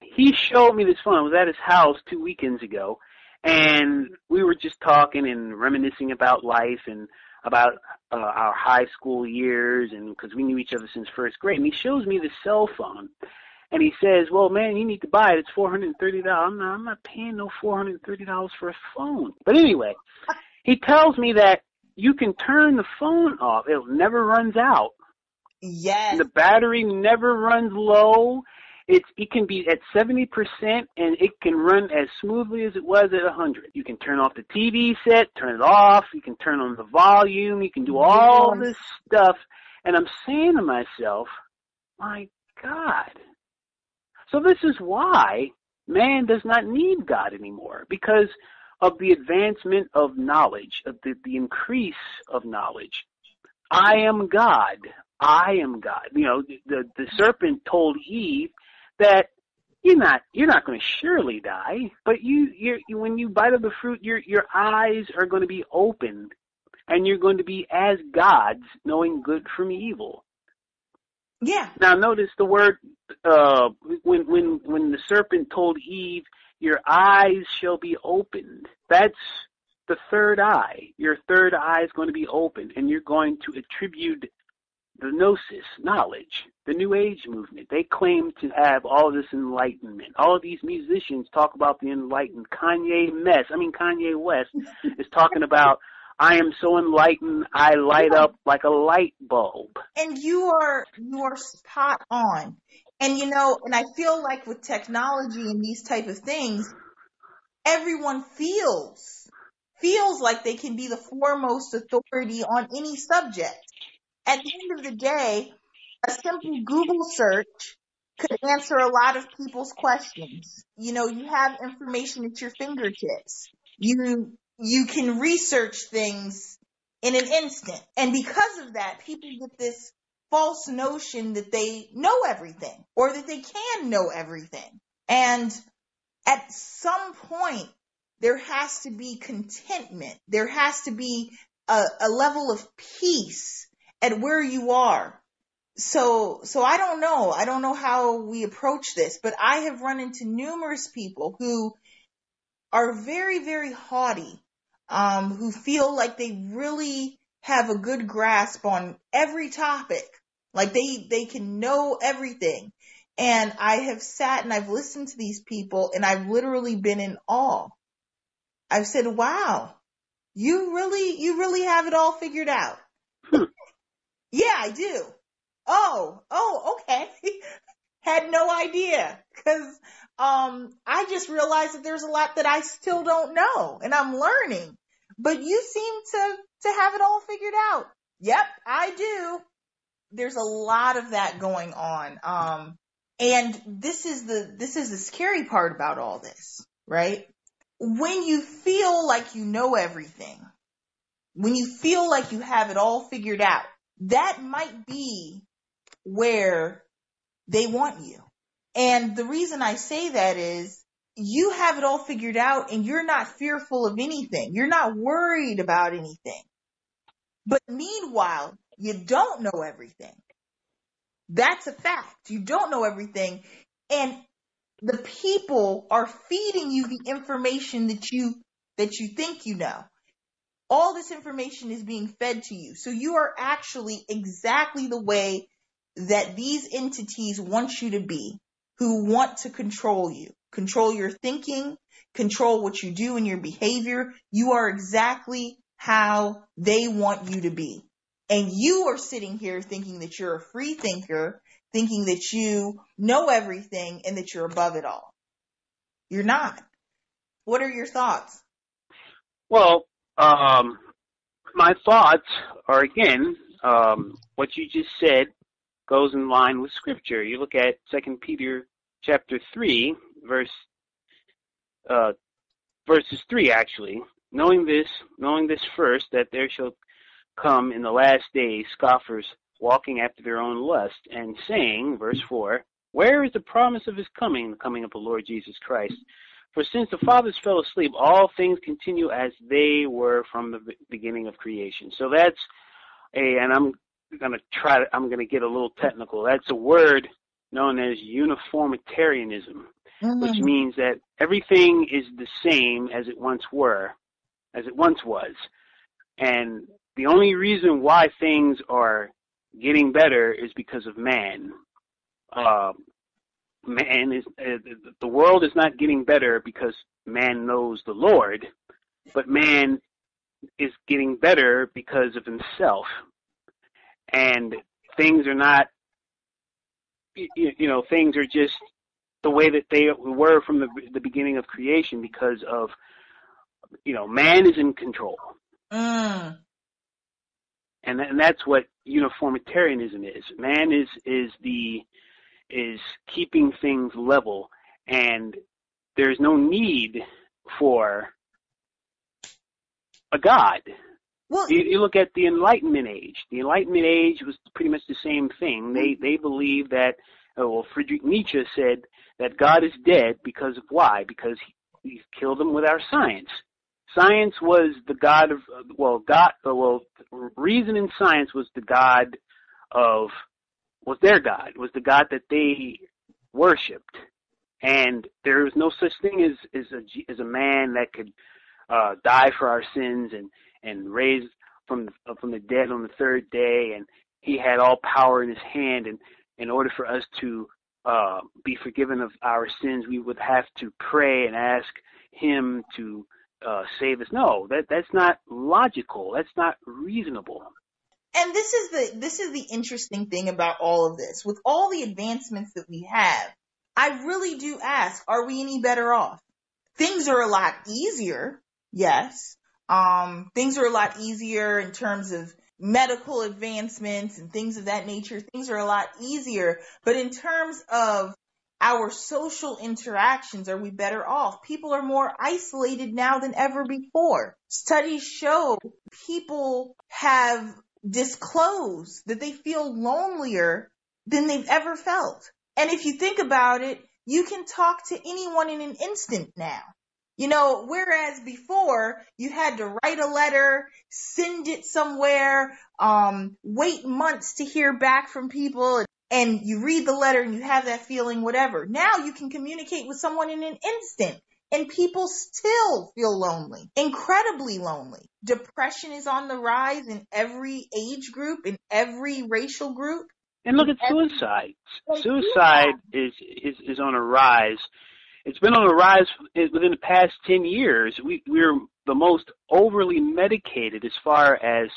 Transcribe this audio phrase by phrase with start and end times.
[0.00, 1.14] he showed me this phone.
[1.14, 2.98] I was at his house two weekends ago,
[3.44, 7.08] and we were just talking and reminiscing about life and
[7.44, 7.74] about
[8.12, 11.66] uh, our high school years and because we knew each other since first grade and
[11.66, 13.08] he shows me the cell phone
[13.72, 16.22] and he says well man you need to buy it it's four hundred and thirty
[16.22, 19.32] dollars I'm not, I'm not paying no four hundred and thirty dollars for a phone
[19.44, 19.92] but anyway
[20.62, 21.60] he tells me that
[21.96, 23.66] you can turn the phone off.
[23.68, 24.90] It never runs out.
[25.60, 26.18] Yes.
[26.18, 28.42] The battery never runs low.
[28.88, 30.26] It's it can be at 70%
[30.62, 33.70] and it can run as smoothly as it was at 100.
[33.74, 36.84] You can turn off the TV set, turn it off, you can turn on the
[36.84, 39.36] volume, you can do all this stuff.
[39.84, 41.28] And I'm saying to myself,
[41.98, 42.28] my
[42.60, 43.12] God.
[44.30, 45.50] So this is why
[45.86, 48.28] man does not need God anymore because
[48.82, 51.94] of the advancement of knowledge, of the, the increase
[52.28, 53.06] of knowledge.
[53.70, 54.78] I am God.
[55.20, 56.08] I am God.
[56.12, 58.50] You know, the, the serpent told Eve,
[58.98, 59.28] that
[59.82, 63.54] you're not you're not going to surely die, but you you're you, when you bite
[63.54, 66.32] of the fruit, your your eyes are going to be opened,
[66.88, 70.24] and you're going to be as gods, knowing good from evil.
[71.40, 71.68] Yeah.
[71.80, 72.78] Now notice the word
[73.24, 73.70] uh,
[74.02, 76.24] when when when the serpent told Eve,
[76.62, 79.14] "Your eyes shall be opened." That's
[79.88, 80.92] the third eye.
[80.96, 84.30] Your third eye is going to be opened, and you're going to attribute
[85.00, 87.68] the gnosis, knowledge, the New Age movement.
[87.70, 90.12] They claim to have all this enlightenment.
[90.16, 92.46] All of these musicians talk about the enlightened.
[92.50, 94.50] Kanye Mess, I mean Kanye West,
[94.98, 95.80] is talking about
[96.18, 99.70] I am so enlightened, I light up like a light bulb.
[99.96, 102.56] And you are you are spot on.
[103.02, 106.72] And you know, and I feel like with technology and these type of things,
[107.66, 109.28] everyone feels
[109.80, 113.58] feels like they can be the foremost authority on any subject.
[114.24, 115.50] At the end of the day,
[116.06, 117.76] a simple Google search
[118.20, 120.64] could answer a lot of people's questions.
[120.78, 123.48] You know, you have information at your fingertips.
[123.78, 126.56] You you can research things
[127.02, 127.82] in an instant.
[127.96, 129.90] And because of that, people get this
[130.32, 134.80] false notion that they know everything or that they can know everything.
[135.06, 135.54] And
[136.26, 137.68] at some point,
[138.20, 140.18] there has to be contentment.
[140.28, 141.30] There has to be
[141.68, 142.66] a, a level of
[142.98, 143.68] peace
[144.00, 145.20] at where you are.
[145.76, 147.30] So, so I don't know.
[147.30, 151.74] I don't know how we approach this, but I have run into numerous people who
[152.72, 154.42] are very, very haughty
[154.88, 160.04] um, who feel like they really have a good grasp on every topic.
[160.54, 162.72] Like they, they can know everything.
[163.18, 167.18] And I have sat and I've listened to these people and I've literally been in
[167.28, 167.68] awe.
[168.70, 169.74] I've said, wow,
[170.34, 172.78] you really, you really have it all figured out.
[173.26, 173.44] Hmm.
[174.32, 175.04] yeah, I do.
[175.66, 177.08] Oh, oh, okay.
[178.00, 179.18] Had no idea.
[179.44, 179.78] Cause,
[180.18, 184.16] um, I just realized that there's a lot that I still don't know and I'm
[184.16, 184.76] learning
[185.18, 187.86] but you seem to, to have it all figured out.
[188.20, 189.40] Yep, I do.
[190.12, 192.20] There's a lot of that going on.
[192.22, 192.78] Um,
[193.18, 197.26] and this is the, this is the scary part about all this, right?
[197.78, 200.38] When you feel like you know everything,
[201.34, 203.62] when you feel like you have it all figured out,
[204.02, 205.42] that might be
[206.04, 206.82] where
[207.48, 208.18] they want you.
[208.74, 210.82] And the reason I say that is
[211.16, 214.54] you have it all figured out and you're not fearful of anything.
[214.54, 216.42] You're not worried about anything.
[217.46, 220.14] But meanwhile, you don't know everything.
[221.28, 222.30] That's a fact.
[222.30, 223.42] You don't know everything.
[223.90, 224.16] And
[224.80, 228.34] the people are feeding you the information that you,
[228.78, 229.84] that you think you know.
[230.68, 232.74] All this information is being fed to you.
[232.74, 235.48] So you are actually exactly the way
[235.96, 238.38] that these entities want you to be,
[238.78, 241.76] who want to control you control your thinking,
[242.14, 244.12] control what you do and your behavior.
[244.30, 247.82] You are exactly how they want you to be.
[248.30, 251.42] And you are sitting here thinking that you're a free thinker,
[251.72, 255.12] thinking that you know everything and that you're above it all.
[256.08, 256.62] You're not.
[257.46, 258.40] What are your thoughts?
[259.48, 260.78] Well, um,
[261.56, 262.28] my thoughts
[262.68, 265.26] are again, um, what you just said
[265.88, 267.24] goes in line with scripture.
[267.24, 268.68] You look at Second Peter
[269.02, 270.48] chapter three, verse
[271.90, 272.12] uh,
[272.86, 274.00] verses three actually.
[274.32, 276.74] Knowing this, knowing this first, that there shall
[277.36, 279.26] come in the last days scoffers
[279.60, 284.08] walking after their own lust, and saying, verse four, Where is the promise of his
[284.18, 285.94] coming, the coming of the Lord Jesus Christ?
[286.52, 291.26] For since the fathers fell asleep, all things continue as they were from the beginning
[291.26, 291.90] of creation.
[291.96, 292.38] So that's
[293.14, 293.72] a, and I'm
[294.20, 296.24] gonna try to, I'm gonna get a little technical.
[296.24, 297.08] That's a word
[297.52, 299.66] known as uniformitarianism
[300.02, 300.20] mm-hmm.
[300.20, 303.92] which means that everything is the same as it once were,
[304.54, 305.34] as it once was.
[306.18, 309.10] And the only reason why things are
[309.60, 311.52] getting better is because of man.
[312.32, 312.72] Uh,
[313.64, 314.58] man is uh,
[315.00, 316.74] the world is not getting better because
[317.06, 318.46] man knows the Lord,
[319.14, 319.80] but man
[320.58, 322.86] is getting better because of himself.
[324.12, 324.56] And
[324.96, 325.68] things are not,
[327.14, 328.54] you, you know, things are just
[329.22, 332.70] the way that they were from the, the beginning of creation because of,
[333.84, 335.18] you know, man is in control.
[335.72, 336.38] Mm.
[337.84, 340.24] And, and that's what uniformitarianism is.
[340.38, 341.82] Man is, is the,
[342.48, 342.80] is
[343.12, 344.50] keeping things level
[344.86, 345.36] and
[345.96, 347.02] there's no need
[347.58, 348.08] for
[350.12, 350.60] a God.
[351.28, 353.16] Well, you, you, look at the Enlightenment age.
[353.30, 355.72] The Enlightenment age was pretty much the same thing.
[355.72, 356.96] They they believe that
[357.40, 358.82] uh, well, Friedrich Nietzsche said
[359.18, 361.04] that God is dead because of why?
[361.08, 361.38] Because
[361.82, 363.30] he, he killed him with our science.
[363.94, 365.40] Science was the God of,
[365.76, 366.80] well, God, uh, well,
[367.36, 369.18] reason and science was the God
[369.70, 370.08] of,
[370.84, 372.78] was their God, was the God that they
[373.32, 373.96] worshipped.
[374.62, 378.12] And there was no such thing as, as a, as a man that could,
[378.70, 380.30] uh, die for our sins and,
[380.62, 381.28] and raise
[381.66, 383.72] from, uh, from the dead on the third day.
[383.76, 383.86] And
[384.20, 385.86] he had all power in his hand.
[385.86, 385.98] And
[386.38, 387.48] in order for us to,
[387.84, 391.68] uh, be forgiven of our sins, we would have to pray and ask
[392.12, 393.04] him to,
[393.46, 394.08] uh, save us.
[394.12, 396.12] No, that that's not logical.
[396.14, 397.42] That's not reasonable.
[398.14, 401.24] And this is the this is the interesting thing about all of this.
[401.24, 403.34] With all the advancements that we have,
[403.76, 406.20] I really do ask, are we any better off?
[406.76, 408.40] Things are a lot easier,
[408.72, 409.36] yes.
[409.68, 414.86] Um, things are a lot easier in terms of medical advancements and things of that
[414.86, 415.20] nature.
[415.20, 418.14] Things are a lot easier, but in terms of
[418.62, 421.42] our social interactions, are we better off?
[421.42, 424.36] People are more isolated now than ever before.
[424.48, 425.58] Studies show
[426.06, 427.52] people have
[427.88, 430.70] disclosed that they feel lonelier
[431.08, 432.30] than they've ever felt.
[432.56, 436.62] And if you think about it, you can talk to anyone in an instant now.
[437.16, 443.84] You know, whereas before you had to write a letter, send it somewhere, um, wait
[443.84, 447.86] months to hear back from people and you read the letter and you have that
[447.86, 448.66] feeling, whatever.
[448.66, 451.20] Now you can communicate with someone in an instant
[451.50, 455.00] and people still feel lonely, incredibly lonely.
[455.24, 460.06] Depression is on the rise in every age group, in every racial group.
[460.44, 461.54] And look at suicide.
[461.96, 464.58] Suicide is, is, is on a rise
[465.24, 467.98] it's been on a rise within the past 10 years.
[468.04, 471.68] We, we're the most overly medicated as far as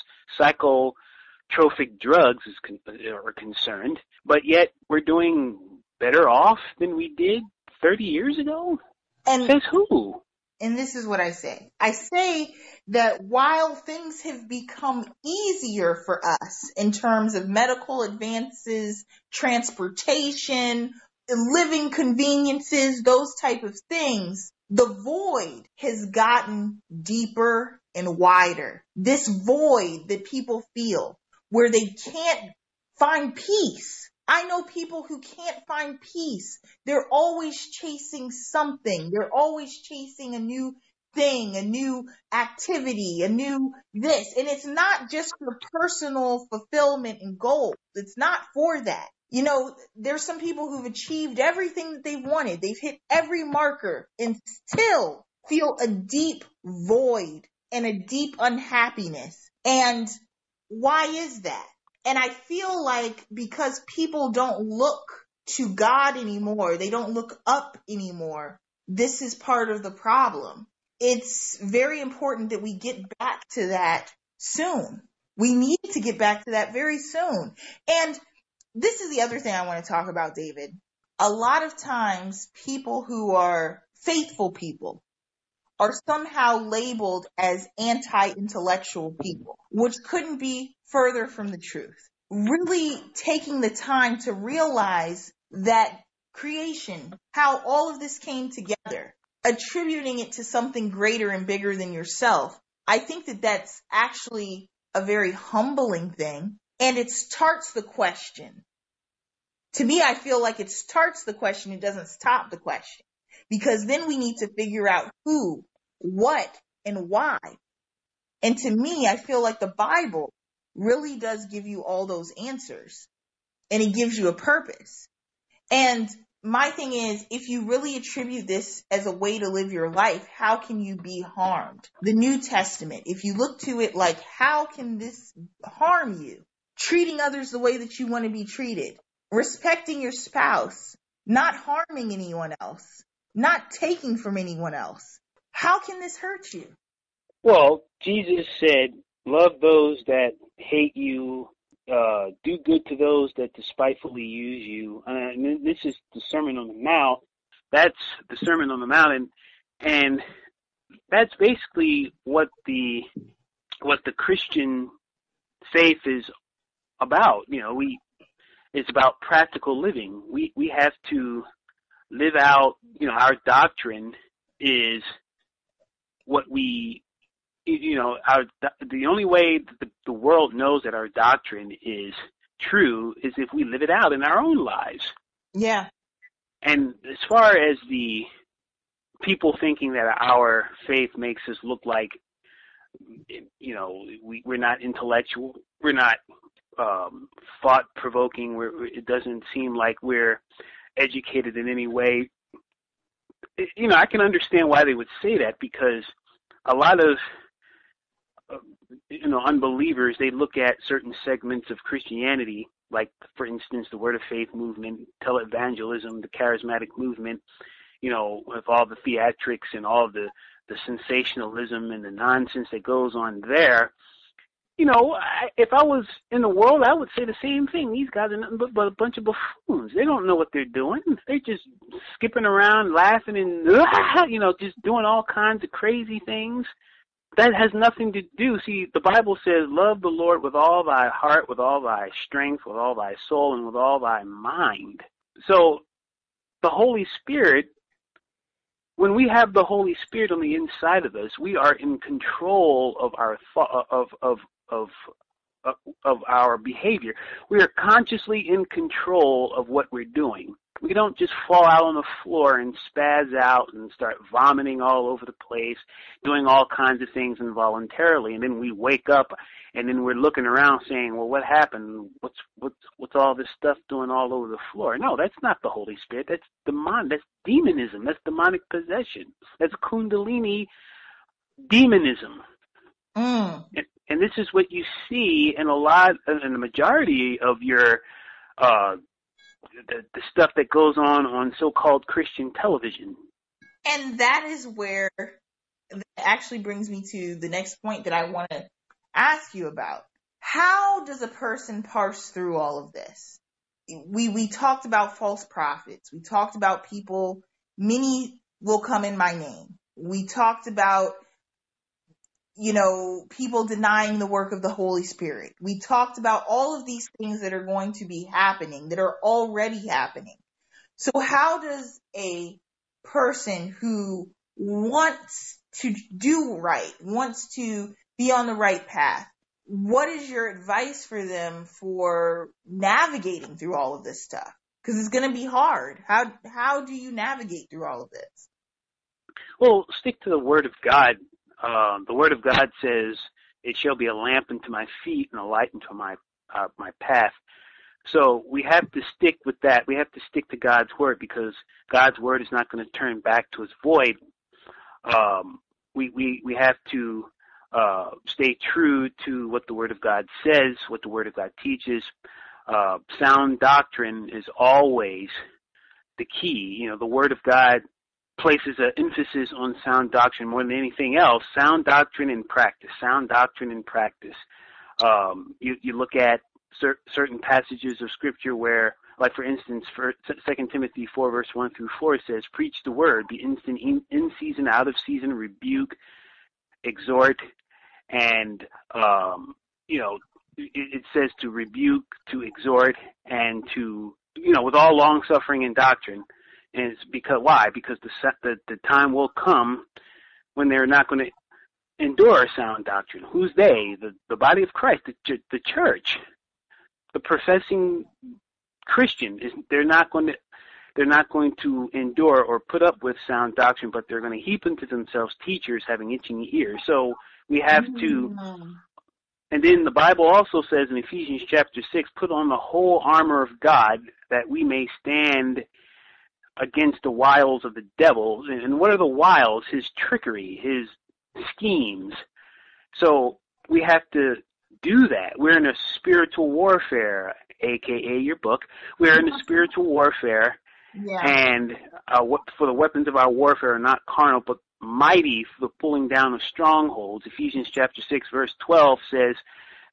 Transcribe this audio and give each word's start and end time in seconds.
psychotropic 1.52 2.00
drugs 2.00 2.44
is 2.46 2.56
con- 2.66 2.80
are 3.08 3.34
concerned, 3.34 4.00
but 4.26 4.46
yet 4.46 4.70
we're 4.90 5.02
doing 5.02 5.58
better 6.00 6.30
off 6.30 6.60
than 6.80 6.96
we 6.96 7.14
did 7.16 7.44
30 7.82 8.04
years 8.04 8.38
ago? 8.38 8.80
And 9.28 9.48
says 9.48 9.62
who? 9.72 10.22
And 10.62 10.78
this 10.78 10.96
is 10.96 11.06
what 11.06 11.20
I 11.20 11.32
say. 11.32 11.70
I 11.80 11.92
say 11.92 12.54
that 12.88 13.22
while 13.22 13.76
things 13.76 14.22
have 14.22 14.48
become 14.48 15.06
easier 15.26 16.02
for 16.06 16.22
us 16.26 16.72
in 16.78 16.92
terms 16.92 17.36
of 17.36 17.50
medical 17.50 18.04
advances, 18.04 19.04
transportation, 19.34 20.94
living 21.30 21.90
conveniences, 21.90 23.04
those 23.04 23.36
type 23.42 23.64
of 23.64 23.78
things, 23.90 24.52
the 24.70 24.86
void 24.86 25.64
has 25.78 26.06
gotten 26.06 26.82
deeper 27.02 27.80
and 27.94 28.18
wider. 28.18 28.84
This 28.96 29.28
void 29.28 30.08
that 30.08 30.26
people 30.26 30.64
feel 30.74 31.18
where 31.56 31.72
they 31.72 31.86
can't 31.86 32.52
find 33.00 33.34
peace. 33.34 34.10
I 34.28 34.44
know 34.44 34.64
people 34.64 35.06
who 35.08 35.22
can't 35.22 35.58
find 35.70 36.02
peace. 36.02 36.60
They're 36.86 37.08
always 37.10 37.70
chasing 37.70 38.30
something. 38.30 39.10
They're 39.10 39.34
always 39.34 39.82
chasing 39.82 40.36
a 40.36 40.40
new 40.40 40.76
thing, 41.14 41.56
a 41.56 41.62
new 41.62 42.10
activity, 42.34 43.22
a 43.24 43.30
new 43.30 43.72
this. 43.94 44.34
And 44.38 44.50
it's 44.50 44.66
not 44.66 45.10
just 45.10 45.34
for 45.40 45.58
personal 45.72 46.46
fulfillment 46.50 47.20
and 47.22 47.40
goals. 47.40 47.76
It's 47.94 48.18
not 48.18 48.42
for 48.54 48.84
that. 48.84 49.08
You 49.30 49.44
know, 49.44 49.76
there's 49.96 50.24
some 50.24 50.42
people 50.42 50.68
who've 50.68 50.92
achieved 50.92 51.40
everything 51.40 51.94
that 51.94 52.04
they've 52.04 52.26
wanted. 52.26 52.62
They've 52.62 52.80
hit 52.80 53.00
every 53.10 53.46
marker 53.46 54.10
and 54.20 54.36
still 54.68 55.26
feel 55.48 55.78
a 55.82 55.88
deep 55.88 56.44
void 56.66 57.48
and 57.72 57.86
a 57.86 58.00
deep 58.00 58.36
unhappiness. 58.40 59.50
And 59.64 60.10
why 60.70 61.06
is 61.06 61.42
that? 61.42 61.68
And 62.06 62.18
I 62.18 62.30
feel 62.30 62.84
like 62.84 63.26
because 63.34 63.82
people 63.88 64.32
don't 64.32 64.62
look 64.68 65.04
to 65.58 65.70
God 65.70 66.18
anymore, 66.18 66.78
they 66.78 66.90
don't 66.90 67.14
look 67.14 67.40
up 67.46 67.78
anymore, 67.90 68.60
this 68.88 69.22
is 69.22 69.36
part 69.36 69.70
of 69.70 69.84
the 69.84 69.92
problem. 69.92 70.68
It's 71.00 71.58
very 71.62 72.02
important 72.02 72.52
that 72.52 72.62
we 72.62 72.76
get 72.76 73.18
back 73.18 73.42
to 73.54 73.68
that 73.68 74.10
soon. 74.38 75.02
We 75.38 75.56
need 75.56 75.80
to 75.94 76.00
get 76.00 76.18
back 76.18 76.46
to 76.46 76.52
that 76.52 76.74
very 76.74 77.00
soon. 77.00 77.54
And 77.90 78.20
this 78.74 79.02
is 79.02 79.10
the 79.10 79.22
other 79.22 79.40
thing 79.40 79.54
I 79.54 79.66
want 79.66 79.84
to 79.84 79.92
talk 79.92 80.08
about, 80.08 80.36
David. 80.36 80.72
A 81.20 81.30
lot 81.30 81.64
of 81.64 81.78
times 81.78 82.48
people 82.66 83.04
who 83.04 83.36
are 83.36 83.82
faithful 84.04 84.52
people 84.52 85.04
are 85.80 85.94
somehow 86.08 86.60
labeled 86.60 87.28
as 87.38 87.68
anti-intellectual 87.78 89.16
people, 89.22 89.58
which 89.72 89.96
couldn't 90.08 90.40
be 90.40 90.76
further 90.88 91.28
from 91.28 91.50
the 91.50 91.58
truth. 91.58 91.96
Really 92.32 93.02
taking 93.14 93.62
the 93.62 93.70
time 93.70 94.20
to 94.20 94.34
realize 94.34 95.32
that 95.52 96.00
creation, 96.34 97.14
how 97.32 97.62
all 97.66 97.90
of 97.90 98.00
this 98.00 98.20
came 98.20 98.52
together, 98.52 99.14
attributing 99.44 100.20
it 100.20 100.34
to 100.34 100.44
something 100.44 100.90
greater 100.90 101.30
and 101.30 101.48
bigger 101.48 101.76
than 101.76 101.94
yourself. 101.94 102.58
I 102.88 103.00
think 103.00 103.26
that 103.26 103.42
that's 103.42 103.82
actually 103.92 104.70
a 104.94 105.02
very 105.02 105.32
humbling 105.32 106.12
thing 106.12 106.58
and 106.80 106.98
it 106.98 107.10
starts 107.10 107.74
the 107.74 107.82
question. 107.82 108.64
To 109.74 109.84
me, 109.84 110.02
I 110.02 110.14
feel 110.14 110.42
like 110.42 110.60
it 110.60 110.72
starts 110.72 111.26
the 111.26 111.34
question. 111.34 111.74
It 111.74 111.82
doesn't 111.82 112.08
stop 112.08 112.50
the 112.50 112.58
question 112.58 113.06
because 113.50 113.86
then 113.86 114.08
we 114.08 114.18
need 114.18 114.38
to 114.38 114.54
figure 114.54 114.88
out 114.88 115.12
who, 115.24 115.64
what, 116.00 116.50
and 116.86 117.10
why. 117.10 117.40
And 118.42 118.58
to 118.58 118.70
me, 118.70 119.08
I 119.08 119.18
feel 119.18 119.42
like 119.42 119.60
the 119.60 119.74
Bible 119.76 120.34
really 120.76 121.18
does 121.18 121.48
give 121.52 121.66
you 121.66 121.84
all 121.84 122.06
those 122.06 122.32
answers 122.38 123.08
and 123.72 123.82
it 123.82 123.94
gives 123.94 124.18
you 124.18 124.28
a 124.28 124.34
purpose. 124.34 125.08
And 125.72 126.08
my 126.44 126.70
thing 126.70 126.94
is, 126.94 127.26
if 127.32 127.50
you 127.50 127.68
really 127.68 127.96
attribute 127.96 128.46
this 128.46 128.84
as 128.92 129.08
a 129.08 129.12
way 129.12 129.40
to 129.40 129.50
live 129.50 129.72
your 129.72 129.92
life, 129.92 130.28
how 130.36 130.58
can 130.58 130.80
you 130.80 130.98
be 130.98 131.22
harmed? 131.22 131.90
The 132.02 132.14
New 132.14 132.40
Testament, 132.42 133.04
if 133.06 133.24
you 133.24 133.34
look 133.34 133.60
to 133.62 133.80
it 133.80 133.96
like, 133.96 134.22
how 134.22 134.66
can 134.66 135.00
this 135.00 135.34
harm 135.64 136.22
you? 136.22 136.44
treating 136.78 137.20
others 137.20 137.52
the 137.52 137.60
way 137.60 137.78
that 137.78 138.00
you 138.00 138.08
want 138.08 138.26
to 138.26 138.30
be 138.30 138.46
treated, 138.46 138.98
respecting 139.32 140.02
your 140.02 140.12
spouse, 140.12 140.96
not 141.26 141.56
harming 141.56 142.14
anyone 142.14 142.54
else, 142.60 143.04
not 143.36 143.70
taking 143.70 144.18
from 144.18 144.38
anyone 144.38 144.74
else. 144.74 145.20
How 145.52 145.80
can 145.80 146.00
this 146.00 146.18
hurt 146.18 146.54
you? 146.54 146.68
Well, 147.44 147.84
Jesus 148.02 148.46
said, 148.60 148.92
love 149.26 149.54
those 149.62 150.02
that 150.08 150.32
hate 150.58 150.96
you, 150.96 151.50
uh, 151.92 152.28
do 152.44 152.58
good 152.66 152.86
to 152.88 152.96
those 152.96 153.32
that 153.38 153.54
despitefully 153.54 154.24
use 154.24 154.66
you. 154.66 155.04
And 155.06 155.66
this 155.66 155.78
is 155.84 155.96
the 156.14 156.22
Sermon 156.30 156.58
on 156.58 156.68
the 156.70 156.84
Mount. 156.84 157.20
That's 157.72 158.00
the 158.30 158.38
Sermon 158.38 158.72
on 158.72 158.80
the 158.80 158.88
Mount, 158.88 159.12
and, 159.14 159.30
and 159.82 160.22
that's 161.10 161.34
basically 161.36 162.14
what 162.24 162.48
the 162.66 163.02
what 163.82 164.00
the 164.06 164.12
Christian 164.12 164.90
faith 165.74 166.00
is 166.06 166.24
about. 167.02 167.42
You 167.48 167.62
know, 167.62 167.74
we 167.74 168.00
it's 168.74 168.90
about 168.90 169.20
practical 169.22 169.80
living. 169.82 170.24
We 170.32 170.54
we 170.56 170.74
have 170.76 170.94
to 171.10 171.44
live 172.12 172.36
out. 172.36 172.76
You 173.00 173.08
know, 173.08 173.14
our 173.14 173.36
doctrine 173.46 174.14
is 174.60 175.04
what 176.26 176.50
we. 176.50 177.02
You 177.68 177.96
know, 177.96 178.18
our 178.28 178.44
the 178.80 179.08
only 179.08 179.26
way 179.26 179.60
the, 179.80 179.90
the 180.06 180.14
world 180.14 180.54
knows 180.54 180.84
that 180.84 180.94
our 180.94 181.08
doctrine 181.08 181.72
is 181.82 182.14
true 182.62 183.16
is 183.24 183.34
if 183.38 183.50
we 183.54 183.64
live 183.64 183.82
it 183.82 183.90
out 183.90 184.14
in 184.14 184.22
our 184.22 184.38
own 184.38 184.64
lives. 184.64 185.12
Yeah. 185.56 185.88
And 186.62 186.94
as 187.10 187.18
far 187.28 187.58
as 187.58 187.78
the 187.90 188.26
people 189.22 189.58
thinking 189.60 189.94
that 189.94 190.16
our 190.20 190.70
faith 190.88 191.12
makes 191.18 191.42
us 191.50 191.58
look 191.64 191.82
like, 191.86 192.12
you 193.60 193.74
know, 193.74 194.06
we, 194.24 194.42
we're 194.46 194.58
not 194.58 194.82
intellectual, 194.82 195.56
we're 195.82 195.92
not 195.92 196.18
um, 196.78 197.30
thought 197.62 197.86
provoking, 197.96 198.56
We're 198.56 198.86
it 198.86 199.06
doesn't 199.06 199.44
seem 199.54 199.76
like 199.76 199.98
we're 200.02 200.42
educated 200.98 201.58
in 201.58 201.70
any 201.70 201.88
way. 201.88 202.30
You 203.78 203.88
know, 203.88 203.96
I 203.96 204.06
can 204.06 204.22
understand 204.22 204.70
why 204.70 204.84
they 204.84 204.94
would 204.94 205.08
say 205.22 205.38
that 205.38 205.60
because 205.60 206.04
a 206.66 206.76
lot 206.76 207.00
of 207.00 207.18
you 209.10 209.28
know 209.28 209.42
unbelievers 209.46 210.16
they 210.20 210.32
look 210.32 210.58
at 210.58 210.78
certain 210.88 211.14
segments 211.24 211.70
of 211.70 211.78
Christianity 211.80 212.68
like 212.92 213.10
for 213.36 213.46
instance 213.46 213.88
the 213.90 213.98
word 213.98 214.16
of 214.16 214.22
faith 214.30 214.50
movement 214.54 215.00
televangelism 215.24 216.22
the 216.22 216.30
charismatic 216.30 216.90
movement 216.98 217.42
you 218.02 218.10
know 218.10 218.44
with 218.46 218.64
all 218.68 218.86
the 218.86 218.98
theatrics 219.08 219.74
and 219.74 219.86
all 219.86 220.10
the 220.10 220.28
the 220.70 220.78
sensationalism 220.86 221.92
and 221.92 222.04
the 222.04 222.12
nonsense 222.12 222.68
that 222.72 222.84
goes 222.84 223.16
on 223.16 223.42
there 223.48 223.92
you 224.78 224.86
know, 224.86 225.14
I, 225.14 225.48
if 225.58 225.70
I 225.72 225.84
was 225.84 226.06
in 226.32 226.42
the 226.42 226.50
world, 226.50 226.84
I 226.86 226.94
would 226.94 227.10
say 227.18 227.24
the 227.26 227.36
same 227.42 227.68
thing. 227.68 227.92
These 227.92 228.10
guys 228.10 228.32
are 228.32 228.38
nothing 228.38 228.58
but, 228.58 228.74
but 228.74 228.88
a 228.88 228.92
bunch 228.92 229.18
of 229.18 229.24
buffoons. 229.24 229.92
They 229.96 230.04
don't 230.04 230.28
know 230.28 230.36
what 230.36 230.50
they're 230.52 230.66
doing. 230.66 231.02
They're 231.28 231.40
just 231.40 231.64
skipping 232.14 232.46
around, 232.46 232.94
laughing, 232.94 233.38
and 233.38 233.66
you 234.30 234.40
know, 234.40 234.54
just 234.60 234.82
doing 234.82 235.06
all 235.06 235.24
kinds 235.24 235.64
of 235.64 235.72
crazy 235.72 236.22
things. 236.26 236.66
That 237.38 237.54
has 237.54 237.72
nothing 237.74 238.14
to 238.14 238.22
do. 238.38 238.58
See, 238.66 238.88
the 238.94 239.02
Bible 239.02 239.38
says, 239.44 239.64
"Love 239.68 240.02
the 240.02 240.08
Lord 240.08 240.42
with 240.42 240.56
all 240.56 240.84
thy 240.86 241.10
heart, 241.10 241.50
with 241.50 241.60
all 241.60 241.82
thy 241.82 242.10
strength, 242.26 242.64
with 242.66 242.78
all 242.78 242.96
thy 242.96 243.14
soul, 243.28 243.56
and 243.56 243.66
with 243.66 243.76
all 243.76 244.00
thy 244.00 244.24
mind." 244.24 245.02
So, 245.48 245.80
the 246.64 246.70
Holy 246.70 247.06
Spirit 247.22 247.68
when 248.98 249.14
we 249.14 249.28
have 249.28 249.52
the 249.52 249.64
Holy 249.64 249.96
Spirit 250.06 250.32
on 250.32 250.40
the 250.40 250.56
inside 250.56 251.06
of 251.06 251.16
us, 251.16 251.32
we 251.38 251.58
are 251.58 251.74
in 251.74 252.00
control 252.00 252.96
of 253.02 253.12
our 253.18 253.38
thought 253.54 253.88
of 253.92 254.08
of 254.22 254.40
of 254.70 254.90
of 256.04 256.18
our 256.28 256.58
behavior. 256.58 257.16
We 257.50 257.60
are 257.60 257.72
consciously 257.80 258.48
in 258.48 258.66
control 258.66 259.52
of 259.58 259.68
what 259.68 259.92
we're 259.92 260.06
doing. 260.06 260.54
We 260.82 260.94
don't 260.94 261.18
just 261.18 261.34
fall 261.48 261.66
out 261.66 261.84
on 261.84 261.96
the 261.96 262.04
floor 262.22 262.60
and 262.60 262.76
spaz 262.88 263.36
out 263.36 263.70
and 263.74 263.92
start 263.94 264.18
vomiting 264.32 264.82
all 264.82 265.08
over 265.08 265.26
the 265.26 265.34
place, 265.48 265.78
doing 266.24 266.46
all 266.46 266.68
kinds 266.68 267.02
of 267.02 267.08
things 267.14 267.40
involuntarily, 267.40 268.36
and 268.36 268.44
then 268.44 268.60
we 268.60 268.72
wake 268.72 269.10
up 269.10 269.32
and 269.76 269.90
then 269.90 270.04
we're 270.04 270.16
looking 270.16 270.46
around 270.46 270.82
saying, 270.88 271.16
"Well, 271.16 271.28
what 271.28 271.44
happened? 271.44 272.10
What's 272.22 272.38
what's 272.58 272.76
what's 272.98 273.16
all 273.16 273.36
this 273.36 273.50
stuff 273.58 273.78
doing 273.90 274.10
all 274.10 274.34
over 274.34 274.48
the 274.48 274.58
floor?" 274.72 274.98
No, 274.98 275.16
that's 275.18 275.36
not 275.44 275.62
the 275.62 275.70
Holy 275.70 275.98
Spirit. 276.04 276.28
That's 276.30 276.48
demon. 276.66 277.10
That's 277.10 277.24
demonism. 277.46 278.06
That's 278.06 278.20
demonic 278.24 278.68
possession. 278.70 279.34
That's 279.60 279.74
Kundalini 279.84 280.68
demonism. 281.70 282.42
Mm. 283.18 283.66
And, 283.76 283.86
and 284.10 284.22
this 284.22 284.32
is 284.38 284.48
what 284.52 284.72
you 284.72 284.84
see 285.10 285.54
in 285.58 285.68
a 285.68 285.76
lot, 285.76 286.12
in 286.28 286.54
the 286.54 286.60
majority 286.60 287.40
of 287.42 287.62
your, 287.62 288.02
uh, 288.58 288.96
the, 289.88 290.04
the 290.14 290.22
stuff 290.32 290.52
that 290.56 290.70
goes 290.70 290.98
on 290.98 291.26
on 291.26 291.54
so-called 291.60 292.06
Christian 292.06 292.52
television. 292.54 293.16
And 293.88 294.20
that 294.20 294.46
is 294.48 294.68
where 294.68 295.10
that 295.90 296.04
actually 296.18 296.60
brings 296.60 296.90
me 296.90 297.04
to 297.12 297.36
the 297.36 297.50
next 297.50 297.82
point 297.82 298.06
that 298.06 298.14
I 298.14 298.30
want 298.30 298.50
to 298.52 298.66
ask 299.14 299.54
you 299.54 299.68
about. 299.68 300.04
How 300.40 301.04
does 301.06 301.22
a 301.22 301.28
person 301.28 301.84
parse 301.84 302.30
through 302.30 302.58
all 302.58 302.84
of 302.84 302.94
this? 302.94 303.40
We 303.88 304.30
we 304.30 304.48
talked 304.48 304.86
about 304.86 305.18
false 305.18 305.46
prophets. 305.46 306.12
We 306.12 306.22
talked 306.22 306.56
about 306.56 306.90
people. 306.90 307.42
Many 307.78 308.40
will 308.62 308.80
come 308.80 309.06
in 309.06 309.18
my 309.18 309.34
name. 309.34 309.76
We 309.96 310.26
talked 310.26 310.68
about 310.68 311.14
you 312.58 312.74
know, 312.74 313.26
people 313.30 313.66
denying 313.66 314.20
the 314.20 314.28
work 314.28 314.54
of 314.54 314.62
the 314.62 314.70
Holy 314.70 315.04
Spirit. 315.04 315.54
We 315.60 315.80
talked 315.80 316.18
about 316.18 316.44
all 316.48 316.80
of 316.80 316.86
these 316.86 317.10
things 317.18 317.42
that 317.42 317.54
are 317.54 317.66
going 317.66 317.94
to 317.94 318.06
be 318.06 318.28
happening, 318.32 318.90
that 318.90 319.00
are 319.00 319.18
already 319.22 319.88
happening. 319.88 320.38
So 320.96 321.12
how 321.20 321.60
does 321.60 322.00
a 322.16 322.58
person 323.04 323.76
who 323.80 324.30
wants 324.56 325.58
to 325.82 325.94
do 326.16 326.58
right, 326.58 326.94
wants 327.02 327.56
to 327.56 327.94
be 328.18 328.32
on 328.32 328.48
the 328.48 328.54
right 328.54 328.88
path, 328.88 329.28
what 329.66 330.10
is 330.10 330.30
your 330.30 330.50
advice 330.50 331.06
for 331.06 331.26
them 331.26 331.66
for 331.66 332.50
navigating 332.66 333.58
through 333.58 333.76
all 333.76 333.96
of 333.96 334.04
this 334.04 334.24
stuff? 334.24 334.52
Because 334.82 335.00
it's 335.00 335.10
going 335.10 335.28
to 335.28 335.36
be 335.36 335.46
hard. 335.46 335.98
How 336.08 336.32
how 336.46 336.86
do 336.86 336.94
you 336.94 337.12
navigate 337.12 337.70
through 337.70 337.86
all 337.86 338.04
of 338.04 338.12
this? 338.12 338.50
Well, 339.60 339.86
stick 340.00 340.22
to 340.22 340.30
the 340.30 340.40
Word 340.40 340.66
of 340.66 340.74
God 340.88 341.16
um, 341.64 342.06
the 342.08 342.14
Word 342.14 342.32
of 342.32 342.42
God 342.42 342.70
says, 342.82 343.18
"It 343.64 343.76
shall 343.78 343.96
be 343.96 344.08
a 344.08 344.16
lamp 344.16 344.48
unto 344.50 344.70
my 344.70 344.86
feet 345.04 345.30
and 345.32 345.42
a 345.42 345.46
light 345.46 345.70
unto 345.74 345.94
my 345.94 346.16
uh, 346.54 346.68
my 346.78 346.92
path." 347.00 347.34
So 348.12 348.44
we 348.48 348.64
have 348.70 348.90
to 348.92 349.02
stick 349.16 349.38
with 349.46 349.60
that. 349.62 349.88
We 349.88 349.96
have 349.96 350.12
to 350.12 350.20
stick 350.30 350.48
to 350.50 350.58
God's 350.58 350.92
word 351.00 351.18
because 351.20 351.54
God's 351.92 352.20
word 352.20 352.42
is 352.42 352.48
not 352.52 352.70
going 352.70 352.86
to 352.86 352.92
turn 352.92 353.20
back 353.20 353.50
to 353.52 353.64
its 353.64 353.74
void. 353.84 354.16
Um, 355.04 355.60
we 355.96 356.10
we 356.10 356.42
we 356.44 356.56
have 356.56 356.76
to 356.92 357.26
uh, 357.76 358.12
stay 358.28 358.58
true 358.74 359.10
to 359.26 359.50
what 359.50 359.64
the 359.68 359.74
Word 359.74 359.92
of 359.92 360.00
God 360.02 360.26
says, 360.46 360.76
what 360.88 361.02
the 361.02 361.10
Word 361.10 361.28
of 361.28 361.34
God 361.34 361.52
teaches. 361.62 362.04
Uh, 362.68 362.98
sound 363.20 363.60
doctrine 363.60 364.30
is 364.32 364.46
always 364.58 365.30
the 366.18 366.26
key. 366.42 366.78
You 366.80 366.90
know, 366.90 366.98
the 366.98 367.06
Word 367.06 367.32
of 367.32 367.42
God 367.44 367.82
places 368.40 368.76
an 368.78 368.92
emphasis 368.98 369.50
on 369.56 369.76
sound 369.84 370.12
doctrine 370.12 370.50
more 370.50 370.64
than 370.64 370.78
anything 370.78 371.18
else. 371.18 371.44
Sound 371.58 371.86
doctrine 371.86 372.30
in 372.30 372.44
practice. 372.44 372.90
Sound 373.00 373.30
doctrine 373.30 373.72
in 373.72 373.84
practice. 373.84 374.36
Um, 375.04 375.56
you, 375.60 375.76
you 375.82 375.98
look 375.98 376.16
at 376.16 376.42
cer- 376.80 377.00
certain 377.14 377.40
passages 377.40 378.02
of 378.02 378.12
scripture 378.12 378.56
where, 378.56 378.96
like 379.20 379.34
for 379.34 379.44
instance, 379.44 379.86
for 379.96 380.14
Second 380.46 380.70
Timothy 380.72 381.08
four 381.14 381.32
verse 381.32 381.48
one 381.54 381.72
through 381.76 381.90
four 382.00 382.18
says, 382.28 382.44
"Preach 382.54 382.76
the 382.84 382.92
word, 382.92 383.28
be 383.28 383.38
instant 383.38 383.80
in, 383.82 384.02
in 384.12 384.32
season, 384.40 384.68
out 384.68 384.88
of 384.88 384.96
season, 385.06 385.34
rebuke, 385.34 385.96
exhort, 386.84 387.40
and 388.10 388.66
um, 388.94 389.56
you 389.88 390.00
know." 390.00 390.20
It, 390.58 390.72
it 390.74 391.04
says 391.14 391.30
to 391.42 391.50
rebuke, 391.50 392.06
to 392.32 392.44
exhort, 392.44 392.96
and 393.26 393.62
to 393.76 394.16
you 394.38 394.54
know, 394.54 394.64
with 394.64 394.76
all 394.76 394.96
long 394.96 395.22
suffering 395.28 395.66
and 395.66 395.76
doctrine. 395.76 396.24
And 396.76 396.92
it's 396.92 397.06
because 397.12 397.40
why? 397.42 397.68
Because 397.74 397.98
the 398.04 398.10
the 398.44 398.56
the 398.68 398.78
time 398.88 399.14
will 399.14 399.30
come 399.30 399.86
when 400.56 400.70
they're 400.70 400.88
not 400.88 401.08
going 401.08 401.26
to 401.26 401.32
endure 402.04 402.48
sound 402.56 402.86
doctrine. 402.86 403.24
Who's 403.30 403.52
they? 403.56 403.96
The 404.00 404.14
the 404.30 404.36
body 404.36 404.64
of 404.64 404.74
Christ, 404.74 405.04
the 405.06 405.40
the 405.52 405.60
church, 405.60 406.18
the 407.14 407.20
professing 407.20 408.06
Christian 408.86 409.40
is 409.42 409.52
they're 409.70 409.84
not 409.84 410.10
going 410.12 410.28
to 410.28 410.34
they're 410.96 411.06
not 411.06 411.30
going 411.30 411.54
to 411.62 411.90
endure 411.94 412.44
or 412.44 412.60
put 412.60 412.82
up 412.82 413.04
with 413.04 413.18
sound 413.28 413.56
doctrine, 413.56 413.92
but 413.92 414.06
they're 414.08 414.22
going 414.22 414.38
to 414.38 414.44
heap 414.44 414.66
into 414.66 414.86
themselves 414.86 415.36
teachers 415.46 415.84
having 415.88 416.12
itching 416.12 416.48
ears. 416.52 416.82
So 416.86 417.16
we 417.50 417.60
have 417.60 417.86
to. 417.86 418.30
Mm-hmm. 418.30 418.72
And 419.52 419.64
then 419.64 419.84
the 419.84 419.92
Bible 419.92 420.26
also 420.26 420.64
says 420.70 420.88
in 420.90 420.98
Ephesians 420.98 421.44
chapter 421.48 421.82
6, 421.92 422.10
put 422.16 422.32
on 422.32 422.50
the 422.50 422.58
whole 422.58 423.02
armor 423.06 423.44
of 423.44 423.60
God 423.60 424.00
that 424.30 424.50
we 424.50 424.64
may 424.64 424.88
stand 425.00 425.64
against 426.58 427.00
the 427.04 427.12
wiles 427.12 427.66
of 427.66 427.74
the 427.74 427.86
devil. 427.98 428.44
And 428.50 428.80
what 428.80 428.92
are 428.92 428.98
the 428.98 429.06
wiles? 429.06 429.64
His 429.70 429.90
trickery, 429.98 430.60
his 430.62 430.88
schemes. 431.52 432.14
So 432.96 433.40
we 433.70 433.82
have 433.82 434.04
to 434.14 434.36
do 434.82 435.08
that. 435.08 435.34
We're 435.38 435.58
in 435.58 435.66
a 435.66 435.74
spiritual 435.96 436.52
warfare, 436.52 437.36
aka 437.62 438.18
your 438.20 438.38
book. 438.38 438.62
We're 439.00 439.20
in 439.20 439.34
a 439.34 439.40
spiritual 439.40 439.86
warfare, 439.86 440.60
yeah. 440.94 441.20
and 441.26 441.74
uh, 442.08 442.24
for 442.58 442.68
the 442.68 442.74
weapons 442.74 443.08
of 443.08 443.16
our 443.16 443.32
warfare 443.32 443.76
are 443.76 443.80
not 443.80 444.06
carnal, 444.06 444.42
but 444.46 444.58
mighty 444.80 445.44
for 445.44 445.68
the 445.68 445.74
pulling 445.80 446.08
down 446.08 446.34
of 446.34 446.42
strongholds. 446.44 447.26
Ephesians 447.26 447.70
chapter 447.72 448.02
six, 448.08 448.28
verse 448.32 448.54
twelve 448.60 449.00
says 449.10 449.36